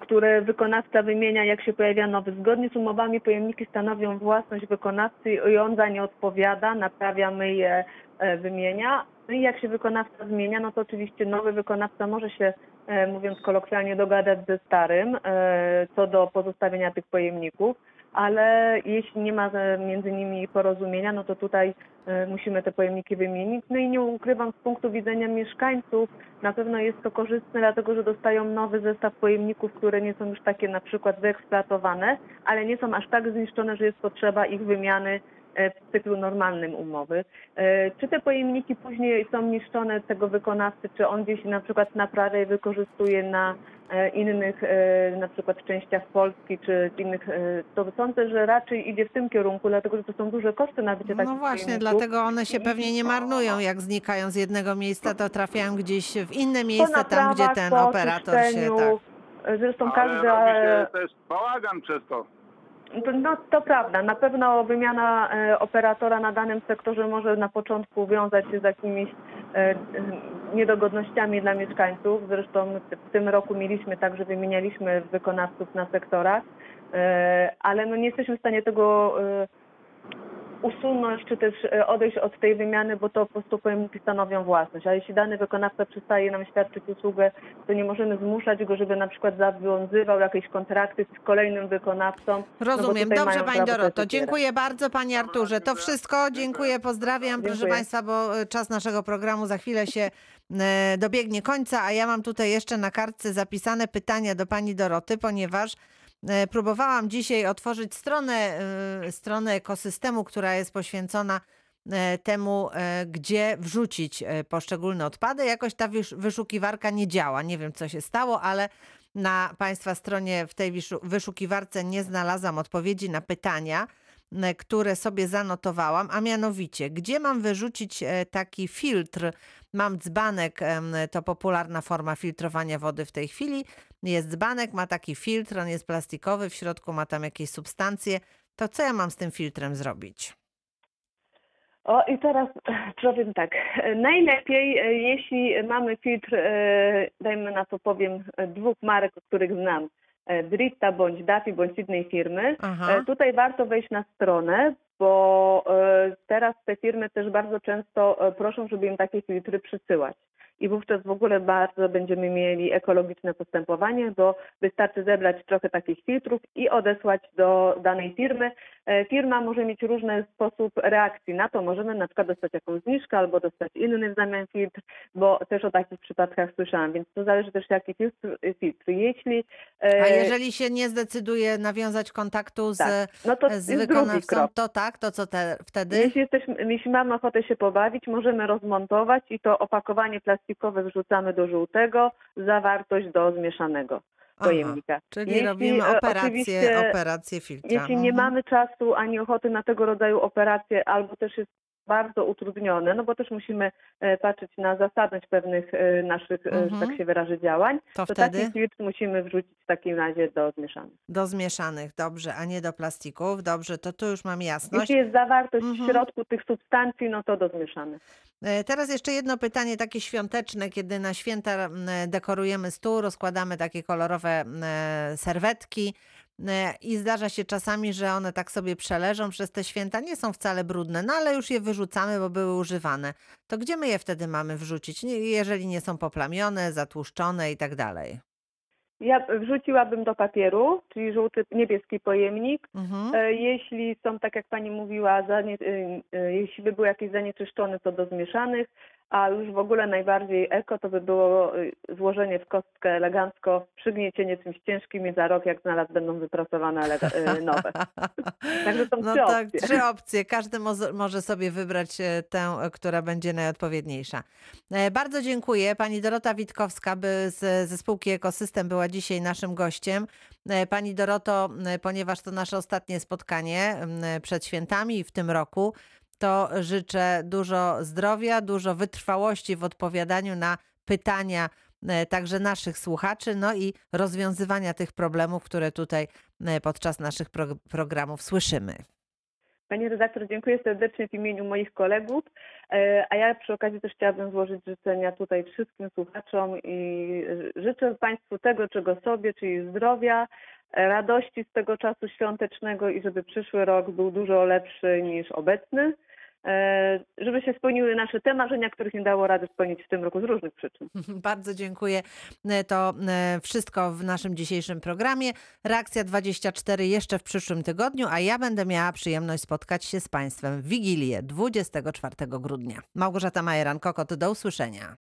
które 0.00 0.42
wykonawca 0.42 1.02
wymienia, 1.02 1.44
jak 1.44 1.62
się 1.62 1.72
pojawia 1.72 2.06
nowy. 2.06 2.32
Zgodnie 2.32 2.68
z 2.68 2.76
umowami 2.76 3.20
pojemniki 3.20 3.66
stanowią 3.66 4.18
własność 4.18 4.66
wykonawcy 4.66 5.32
i 5.34 5.56
on 5.58 5.76
za 5.76 5.88
nie 5.88 6.02
odpowiada, 6.02 6.74
naprawia, 6.74 7.30
myje, 7.30 7.84
e, 8.18 8.36
wymienia. 8.36 9.04
No 9.28 9.34
i 9.34 9.40
jak 9.40 9.60
się 9.60 9.68
wykonawca 9.68 10.26
zmienia, 10.26 10.60
no 10.60 10.72
to 10.72 10.80
oczywiście 10.80 11.26
nowy 11.26 11.52
wykonawca 11.52 12.06
może 12.06 12.30
się, 12.30 12.52
e, 12.86 13.06
mówiąc 13.06 13.40
kolokwialnie, 13.40 13.96
dogadać 13.96 14.38
ze 14.46 14.58
starym 14.58 15.18
e, 15.24 15.86
co 15.96 16.06
do 16.06 16.30
pozostawienia 16.32 16.90
tych 16.90 17.04
pojemników. 17.06 17.76
Ale 18.12 18.78
jeśli 18.84 19.20
nie 19.20 19.32
ma 19.32 19.50
między 19.78 20.12
nimi 20.12 20.48
porozumienia, 20.48 21.12
no 21.12 21.24
to 21.24 21.36
tutaj 21.36 21.74
e, 22.06 22.26
musimy 22.26 22.62
te 22.62 22.72
pojemniki 22.72 23.16
wymienić. 23.16 23.64
No 23.70 23.78
i 23.78 23.88
nie 23.88 24.00
ukrywam, 24.00 24.52
z 24.52 24.62
punktu 24.64 24.90
widzenia 24.90 25.28
mieszkańców 25.28 26.10
na 26.42 26.52
pewno 26.52 26.78
jest 26.78 27.02
to 27.02 27.10
korzystne, 27.10 27.60
dlatego 27.60 27.94
że 27.94 28.04
dostają 28.04 28.44
nowy 28.44 28.80
zestaw 28.80 29.14
pojemników, 29.14 29.72
które 29.72 30.00
nie 30.00 30.14
są 30.14 30.28
już 30.28 30.40
takie 30.40 30.68
na 30.68 30.80
przykład 30.80 31.20
wyeksploatowane, 31.20 32.16
ale 32.44 32.64
nie 32.64 32.76
są 32.76 32.94
aż 32.94 33.08
tak 33.08 33.32
zniszczone, 33.32 33.76
że 33.76 33.84
jest 33.84 33.98
potrzeba 33.98 34.46
ich 34.46 34.60
wymiany 34.60 35.20
e, 35.54 35.70
w 35.70 35.92
cyklu 35.92 36.16
normalnym 36.16 36.74
umowy. 36.74 37.24
E, 37.56 37.90
Czy 37.90 38.08
te 38.08 38.20
pojemniki 38.20 38.76
później 38.76 39.26
są 39.30 39.42
niszczone 39.42 40.00
tego 40.00 40.28
wykonawcy, 40.28 40.88
czy 40.96 41.08
on 41.08 41.24
gdzieś 41.24 41.44
na 41.44 41.60
przykład 41.60 41.94
naprawia 41.94 42.42
i 42.42 42.46
wykorzystuje 42.46 43.22
na 43.22 43.54
innych 44.14 44.64
e, 44.64 45.16
na 45.16 45.28
przykład 45.28 45.64
częściach 45.64 46.06
Polski, 46.06 46.58
czy 46.58 46.90
innych, 46.98 47.28
e, 47.28 47.32
to 47.74 47.86
sądzę, 47.96 48.28
że 48.28 48.46
raczej 48.46 48.90
idzie 48.90 49.04
w 49.08 49.12
tym 49.12 49.28
kierunku, 49.30 49.68
dlatego 49.68 49.96
że 49.96 50.04
to 50.04 50.12
są 50.12 50.30
duże 50.30 50.52
koszty 50.52 50.82
nabycie 50.82 51.16
takich 51.16 51.32
No 51.32 51.38
właśnie, 51.38 51.64
pojemników. 51.66 51.90
dlatego 51.90 52.22
one 52.22 52.46
się 52.46 52.60
pewnie 52.60 52.92
nie 52.92 53.04
marnują, 53.04 53.58
jak 53.58 53.80
znikają 53.80 54.30
z 54.30 54.36
jednego 54.36 54.74
miejsca, 54.74 55.14
to 55.14 55.28
trafiają 55.28 55.76
gdzieś 55.76 56.18
w 56.18 56.32
inne 56.32 56.64
miejsce, 56.64 57.04
tam 57.04 57.34
gdzie 57.34 57.48
ten 57.54 57.72
operator 57.72 58.34
się 58.34 58.68
tak. 58.76 59.58
Zresztą 59.58 59.92
Ale 59.92 60.22
robi 60.22 60.22
się 60.22 60.86
też 60.92 61.10
bałagan 61.28 61.80
przez 61.80 62.02
to. 62.08 62.26
No 63.14 63.36
to 63.50 63.62
prawda, 63.62 64.02
na 64.02 64.14
pewno 64.14 64.64
wymiana 64.64 65.30
e, 65.32 65.58
operatora 65.58 66.20
na 66.20 66.32
danym 66.32 66.60
sektorze 66.68 67.08
może 67.08 67.36
na 67.36 67.48
początku 67.48 68.06
wiązać 68.06 68.44
się 68.50 68.60
z 68.60 68.62
jakimiś 68.62 69.08
e, 69.54 69.58
e, 69.58 69.76
niedogodnościami 70.54 71.42
dla 71.42 71.54
mieszkańców. 71.54 72.20
Zresztą 72.28 72.80
w 73.08 73.10
tym 73.12 73.28
roku 73.28 73.54
mieliśmy 73.54 73.96
tak, 73.96 74.16
że 74.16 74.24
wymienialiśmy 74.24 75.02
wykonawców 75.12 75.74
na 75.74 75.86
sektorach, 75.86 76.42
e, 76.94 77.54
ale 77.60 77.86
no 77.86 77.96
nie 77.96 78.06
jesteśmy 78.06 78.36
w 78.36 78.40
stanie 78.40 78.62
tego 78.62 79.14
e, 79.22 79.48
usunąć 80.62 81.24
czy 81.28 81.36
też 81.36 81.54
e, 81.64 81.86
odejść 81.86 82.18
od 82.18 82.40
tej 82.40 82.54
wymiany, 82.54 82.96
bo 82.96 83.08
to 83.08 83.26
po 83.26 83.32
prostu 83.32 83.58
pojemniki 83.58 83.98
stanowią 83.98 84.44
własność. 84.44 84.86
A 84.86 84.94
jeśli 84.94 85.14
dany 85.14 85.38
wykonawca 85.38 85.86
przestaje 85.86 86.30
nam 86.30 86.44
świadczyć 86.46 86.84
usługę, 86.88 87.30
to 87.66 87.72
nie 87.72 87.84
możemy 87.84 88.16
zmuszać 88.16 88.64
go, 88.64 88.76
żeby 88.76 88.96
na 88.96 89.08
przykład 89.08 89.36
zawiązywał 89.38 90.20
jakieś 90.20 90.48
kontrakty 90.48 91.06
z 91.20 91.24
kolejnym 91.24 91.68
wykonawcą. 91.68 92.42
no 92.60 92.66
Rozumiem. 92.66 93.08
tutaj 93.08 93.24
Dobrze, 93.24 93.44
Pani 93.44 93.66
Doroto. 93.66 94.06
Dziękuję 94.06 94.52
bardzo 94.52 94.90
Pani 94.90 95.16
Arturze. 95.16 95.60
To 95.60 95.74
wszystko. 95.74 96.16
Dziękuję, 96.32 96.80
pozdrawiam. 96.80 97.42
Proszę 97.42 97.56
Dziękuję. 97.56 97.74
Państwa, 97.74 98.02
bo 98.02 98.30
czas 98.48 98.70
naszego 98.70 99.02
programu 99.02 99.46
za 99.46 99.58
chwilę 99.58 99.86
się 99.86 100.10
dobiegnie 100.98 101.42
końca, 101.42 101.82
a 101.82 101.92
ja 101.92 102.06
mam 102.06 102.22
tutaj 102.22 102.50
jeszcze 102.50 102.76
na 102.76 102.90
kartce 102.90 103.32
zapisane 103.32 103.88
pytania 103.88 104.34
do 104.34 104.46
Pani 104.46 104.74
Doroty, 104.74 105.18
ponieważ 105.18 105.76
e, 106.28 106.46
próbowałam 106.46 107.10
dzisiaj 107.10 107.46
otworzyć 107.46 107.94
stronę, 107.94 108.58
e, 109.06 109.12
stronę 109.12 109.52
ekosystemu, 109.54 110.24
która 110.24 110.54
jest 110.54 110.72
poświęcona 110.72 111.40
e, 111.90 112.18
temu, 112.18 112.70
e, 112.72 113.06
gdzie 113.06 113.56
wrzucić 113.60 114.22
e, 114.22 114.44
poszczególne 114.44 115.06
odpady. 115.06 115.44
Jakoś 115.46 115.74
ta 115.74 115.88
wysz- 115.88 116.16
wyszukiwarka 116.16 116.90
nie 116.90 117.08
działa. 117.08 117.42
Nie 117.42 117.58
wiem, 117.58 117.72
co 117.72 117.88
się 117.88 118.00
stało, 118.00 118.40
ale 118.42 118.68
na 119.14 119.54
Państwa 119.58 119.94
stronie 119.94 120.46
w 120.46 120.54
tej 120.54 120.72
wyszukiwarce 121.02 121.84
nie 121.84 122.02
znalazłam 122.04 122.58
odpowiedzi 122.58 123.10
na 123.10 123.20
pytania, 123.20 123.86
które 124.58 124.96
sobie 124.96 125.28
zanotowałam, 125.28 126.08
a 126.10 126.20
mianowicie, 126.20 126.90
gdzie 126.90 127.20
mam 127.20 127.40
wyrzucić 127.40 128.02
e, 128.02 128.26
taki 128.26 128.68
filtr? 128.68 129.32
Mam 129.74 129.98
dzbanek, 129.98 130.60
to 131.10 131.22
popularna 131.22 131.80
forma 131.80 132.16
filtrowania 132.16 132.78
wody 132.78 133.04
w 133.04 133.12
tej 133.12 133.28
chwili. 133.28 133.64
Jest 134.02 134.28
dzbanek, 134.28 134.72
ma 134.72 134.86
taki 134.86 135.14
filtr, 135.14 135.58
on 135.58 135.68
jest 135.68 135.86
plastikowy, 135.86 136.50
w 136.50 136.54
środku 136.54 136.92
ma 136.92 137.06
tam 137.06 137.22
jakieś 137.24 137.50
substancje. 137.50 138.20
To 138.56 138.68
co 138.68 138.82
ja 138.82 138.92
mam 138.92 139.10
z 139.10 139.16
tym 139.16 139.30
filtrem 139.30 139.74
zrobić? 139.74 140.34
O 141.84 142.02
i 142.04 142.18
teraz 142.18 142.48
powiem 143.02 143.34
tak. 143.34 143.50
Najlepiej, 143.96 144.78
e, 144.78 144.92
jeśli 144.94 145.62
mamy 145.62 145.96
filtr, 145.96 146.34
e, 146.34 147.08
dajmy 147.20 147.52
na 147.52 147.64
to 147.64 147.78
powiem, 147.78 148.24
e, 148.36 148.46
dwóch 148.46 148.76
marek, 148.82 149.12
których 149.28 149.52
znam. 149.52 149.88
e, 150.26 150.42
Brita 150.42 150.92
bądź 150.92 151.24
Daffy 151.24 151.52
bądź 151.52 151.78
innej 151.78 152.04
firmy. 152.10 152.56
Aha. 152.60 152.96
E, 152.96 153.04
Tutaj 153.04 153.32
warto 153.32 153.66
wejść 153.66 153.90
na 153.90 154.04
stronę, 154.14 154.74
bo 155.02 155.64
e, 155.66 156.16
teraz 156.26 156.54
te 156.64 156.76
firmy 156.76 157.10
też 157.10 157.30
bardzo 157.30 157.60
często 157.60 158.26
e, 158.28 158.32
proszą, 158.32 158.68
żeby 158.68 158.86
im 158.86 158.96
takie 158.96 159.22
filtry 159.22 159.58
przysyłać. 159.58 160.16
I 160.60 160.68
wówczas 160.68 161.02
w 161.02 161.10
ogóle 161.10 161.40
bardzo 161.40 161.88
będziemy 161.88 162.30
mieli 162.30 162.72
ekologiczne 162.72 163.34
postępowanie, 163.34 164.12
bo 164.16 164.34
wystarczy 164.60 165.04
zebrać 165.04 165.36
trochę 165.46 165.70
takich 165.70 166.04
filtrów 166.04 166.40
i 166.54 166.68
odesłać 166.68 167.22
do 167.36 167.78
danej 167.82 168.14
firmy. 168.14 168.50
E, 168.86 169.04
Firma 169.04 169.40
może 169.40 169.64
mieć 169.64 169.82
różny 169.82 170.24
sposób 170.34 170.72
reakcji 170.76 171.34
na 171.34 171.48
to. 171.48 171.62
Możemy 171.62 171.94
na 171.94 172.06
przykład 172.06 172.26
dostać 172.26 172.52
jakąś 172.52 172.82
zniżkę 172.82 173.18
albo 173.18 173.40
dostać 173.40 173.68
inny 173.74 174.12
w 174.12 174.14
zamian 174.14 174.46
filtr, 174.46 174.80
bo 175.14 175.40
też 175.48 175.64
o 175.64 175.70
takich 175.70 176.00
przypadkach 176.00 176.50
słyszałam, 176.54 176.92
więc 176.92 177.08
to 177.14 177.24
zależy 177.24 177.52
też 177.52 177.70
jaki 177.70 177.94
filtr. 177.94 178.38
filtr. 178.60 178.84
Jeśli 178.88 179.44
e, 179.82 180.02
A 180.02 180.06
jeżeli 180.06 180.52
się 180.52 180.70
nie 180.70 180.88
zdecyduje 180.88 181.58
nawiązać 181.58 182.12
kontaktu 182.12 182.74
z, 182.74 182.78
tak, 182.78 183.10
no 183.24 183.36
to 183.36 183.50
z 183.50 183.76
wykonawcą, 183.76 184.48
to 184.54 184.68
tak, 184.68 184.98
to 184.98 185.10
co 185.10 185.26
te, 185.26 185.56
wtedy? 185.66 185.96
Jeśli, 185.96 186.20
jesteśmy, 186.20 186.72
jeśli 186.72 186.90
mamy 186.90 187.14
ochotę 187.14 187.42
się 187.42 187.56
pobawić, 187.56 188.06
możemy 188.06 188.46
rozmontować 188.46 189.24
i 189.30 189.40
to 189.40 189.58
opakowanie 189.58 190.20
plastikowe 190.20 190.82
wrzucamy 190.82 191.32
do 191.32 191.48
żółtego, 191.48 192.10
zawartość 192.36 193.08
do 193.08 193.32
zmieszanego 193.32 194.02
Aha, 194.38 194.50
pojemnika. 194.50 194.98
Czyli 195.10 195.30
Jeśli, 195.30 195.46
robimy 195.46 195.84
e, 195.84 195.98
operację, 195.98 196.88
operację 196.90 197.40
filtra. 197.40 197.70
Jeśli 197.80 197.96
nie 197.96 198.10
Mhm. 198.10 198.26
mamy 198.26 198.42
czasu 198.44 198.94
ani 198.94 199.18
ochoty 199.18 199.50
na 199.50 199.62
tego 199.62 199.86
rodzaju 199.86 200.20
operacje, 200.20 200.88
albo 200.88 201.16
też 201.16 201.38
jest 201.38 201.50
bardzo 201.86 202.24
utrudnione, 202.24 202.94
no 202.94 203.04
bo 203.04 203.14
też 203.14 203.30
musimy 203.30 203.72
e, 204.00 204.16
patrzeć 204.18 204.50
na 204.58 204.76
zasadność 204.76 205.26
pewnych 205.26 205.74
e, 205.74 206.02
naszych, 206.02 206.46
e, 206.46 206.50
że 206.50 206.58
Mhm. 206.62 206.88
tak 206.88 206.96
się 206.98 207.04
wyrażę, 207.04 207.38
działań, 207.40 207.78
To 207.94 208.06
to 208.06 208.14
wtedy? 208.14 208.38
taki 208.40 208.52
filtr 208.52 208.76
musimy 208.78 209.22
wrzucić 209.22 209.52
w 209.62 209.66
takim 209.66 209.96
razie 209.96 210.30
do 210.30 210.52
zmieszanych. 210.58 210.92
Do 211.08 211.26
zmieszanych, 211.26 211.94
dobrze, 211.94 212.34
a 212.34 212.44
nie 212.44 212.60
do 212.60 212.72
plastików. 212.72 213.42
Dobrze, 213.42 213.78
to 213.78 213.92
tu 213.92 214.06
już 214.06 214.24
mam 214.24 214.42
jasność. 214.42 214.80
Jeśli 214.90 214.96
jest 214.96 215.12
zawartość 215.12 215.64
Mhm. 215.64 215.88
w 215.88 215.92
środku 215.92 216.24
tych 216.24 216.40
substancji, 216.46 217.08
no 217.10 217.22
to 217.22 217.36
do 217.36 217.48
zmieszanych. 217.48 218.02
Teraz 218.66 218.88
jeszcze 218.90 219.12
jedno 219.12 219.38
pytanie 219.38 219.76
takie 219.76 220.00
świąteczne, 220.00 220.68
kiedy 220.68 220.98
na 220.98 221.14
święta 221.14 221.68
dekorujemy 222.08 222.70
stół, 222.70 223.00
rozkładamy 223.00 223.56
takie 223.56 223.82
kolorowe 223.82 224.44
serwetki 225.16 225.94
i 226.80 226.96
zdarza 226.96 227.28
się 227.28 227.44
czasami, 227.44 227.92
że 227.92 228.12
one 228.12 228.32
tak 228.32 228.50
sobie 228.50 228.76
przeleżą 228.76 229.30
przez 229.30 229.52
te 229.52 229.64
święta, 229.64 230.00
nie 230.00 230.16
są 230.16 230.32
wcale 230.32 230.64
brudne, 230.64 231.02
no 231.02 231.12
ale 231.14 231.34
już 231.34 231.50
je 231.50 231.60
wyrzucamy, 231.60 232.18
bo 232.18 232.30
były 232.30 232.58
używane. 232.58 233.14
To 233.46 233.58
gdzie 233.58 233.76
my 233.76 233.88
je 233.88 233.98
wtedy 233.98 234.28
mamy 234.28 234.56
wrzucić, 234.56 235.04
jeżeli 235.04 235.66
nie 235.66 235.80
są 235.80 235.98
poplamione, 235.98 236.72
zatłuszczone 236.72 237.52
i 237.52 237.56
tak 237.56 237.74
dalej? 237.74 238.18
Ja 239.00 239.26
wrzuciłabym 239.40 240.04
do 240.04 240.14
papieru, 240.14 240.82
czyli 240.88 241.12
żółty, 241.12 241.44
niebieski 241.52 242.00
pojemnik. 242.00 242.68
Mhm. 242.74 243.14
E, 243.14 243.32
Jeśli 243.32 243.96
są, 244.02 244.18
tak 244.18 244.36
jak 244.36 244.46
Pani 244.46 244.70
mówiła, 244.70 245.22
zanie, 245.22 245.54
y, 245.54 246.32
jeśli 246.32 246.64
by 246.64 246.72
były 246.72 246.86
jakieś 246.86 247.10
zanieczyszczone, 247.10 247.80
to 247.80 247.92
do 247.92 248.06
zmieszanych, 248.06 248.68
a 249.12 249.28
już 249.28 249.50
w 249.52 249.58
ogóle 249.58 249.86
najbardziej 249.86 250.48
eko 250.50 250.78
to 250.78 250.88
by 250.88 251.00
było 251.00 251.58
y, 251.58 251.72
złożenie 251.98 252.38
w 252.38 252.46
kostkę 252.48 252.90
elegancko, 252.90 253.66
przygniecienie 253.76 254.36
czymś 254.36 254.56
ciężkim 254.66 255.06
i 255.06 255.14
za 255.14 255.28
rok, 255.28 255.46
jak 255.46 255.60
znalazł, 255.62 255.92
będą 255.92 256.18
wyprasowane 256.18 256.80
elega- 256.80 257.38
y, 257.38 257.42
nowe. 257.42 257.72
Także 258.64 258.86
są 258.86 258.96
No 259.02 259.12
trzy 259.14 259.22
tak, 259.26 259.46
opcje. 259.46 259.60
trzy 259.60 259.84
opcje. 259.84 260.24
Każdy 260.24 260.58
mozo- 260.58 260.92
może 260.92 261.22
sobie 261.22 261.50
wybrać 261.50 262.00
e, 262.00 262.22
tę, 262.22 262.38
e, 262.62 262.70
która 262.70 263.02
będzie 263.02 263.32
najodpowiedniejsza. 263.32 264.22
E, 264.70 264.90
Bardzo 264.90 265.22
dziękuję. 265.22 265.76
Pani 265.76 266.00
Dorota 266.00 266.34
Witkowska 266.34 266.96
by 266.96 267.08
z, 267.30 267.68
ze 267.68 267.78
spółki 267.78 268.10
Ekosystem 268.10 268.68
była 268.68 268.88
dzisiaj 268.88 269.20
naszym 269.20 269.54
gościem. 269.54 270.06
Pani 270.70 270.94
Doroto, 270.94 271.48
ponieważ 271.82 272.20
to 272.22 272.30
nasze 272.30 272.56
ostatnie 272.56 273.00
spotkanie 273.00 273.76
przed 274.22 274.44
świętami 274.46 275.04
w 275.04 275.10
tym 275.10 275.30
roku, 275.30 275.74
to 276.22 276.48
życzę 276.60 277.22
dużo 277.24 277.84
zdrowia, 277.84 278.40
dużo 278.40 278.74
wytrwałości 278.74 279.56
w 279.56 279.64
odpowiadaniu 279.64 280.36
na 280.36 280.58
pytania 280.84 281.48
e, 281.88 282.06
także 282.06 282.38
naszych 282.40 282.78
słuchaczy, 282.78 283.34
no 283.34 283.54
i 283.54 283.72
rozwiązywania 283.92 284.74
tych 284.74 284.92
problemów, 284.92 285.44
które 285.44 285.72
tutaj 285.72 286.06
e, 286.46 286.60
podczas 286.60 287.00
naszych 287.00 287.30
pro- 287.30 287.56
programów 287.70 288.22
słyszymy. 288.22 288.72
Pani 289.68 289.88
redaktor, 289.88 290.28
dziękuję 290.28 290.58
serdecznie 290.64 291.08
w 291.08 291.14
imieniu 291.14 291.44
moich 291.44 291.72
kolegów, 291.72 292.24
e, 292.72 293.06
a 293.10 293.16
ja 293.16 293.34
przy 293.34 293.52
okazji 293.52 293.80
też 293.80 293.92
chciałabym 293.92 294.30
złożyć 294.30 294.60
życzenia 294.66 295.12
tutaj 295.12 295.44
wszystkim 295.44 295.88
słuchaczom 295.94 296.58
i 296.64 296.76
życzę 297.56 297.94
Państwu 297.94 298.38
tego, 298.38 298.68
czego 298.68 298.96
sobie, 299.04 299.34
czyli 299.34 299.70
zdrowia, 299.70 300.28
radości 300.72 301.44
z 301.50 301.52
tego 301.52 301.76
czasu 301.76 302.08
świątecznego 302.08 302.88
i 302.88 303.02
żeby 303.02 303.22
przyszły 303.22 303.64
rok 303.64 303.90
był 303.90 304.10
dużo 304.10 304.44
lepszy 304.44 305.02
niż 305.02 305.32
obecny, 305.32 305.92
żeby 307.18 307.42
się 307.42 307.54
spełniły 307.58 307.94
nasze 307.94 308.20
te 308.20 308.34
marzenia, 308.34 308.70
których 308.70 308.94
nie 308.94 309.02
dało 309.02 309.26
rady 309.26 309.48
spełnić 309.52 309.82
w 309.84 309.88
tym 309.88 310.04
roku 310.04 310.20
z 310.20 310.24
różnych 310.24 310.54
przyczyn. 310.54 310.88
Bardzo 311.28 311.54
dziękuję. 311.54 312.02
E, 312.48 312.64
To 312.64 312.94
e, 313.08 313.40
wszystko 313.42 313.92
w 313.92 314.04
naszym 314.04 314.36
dzisiejszym 314.36 314.80
programie. 314.80 315.30
Reakcja 315.64 316.04
24 316.04 316.86
jeszcze 316.86 317.18
w 317.18 317.22
przyszłym 317.22 317.62
tygodniu, 317.62 318.06
a 318.10 318.20
ja 318.20 318.38
będę 318.38 318.66
miała 318.66 318.92
przyjemność 318.92 319.42
spotkać 319.42 319.84
się 319.84 320.00
z 320.00 320.08
Państwem 320.08 320.62
w 320.62 320.66
Wigilię 320.66 321.22
24 321.22 322.14
grudnia. 322.28 322.76
Małgorzata 322.94 323.42
Majeran-Kokot, 323.42 324.16
do 324.16 324.30
usłyszenia. 324.30 324.96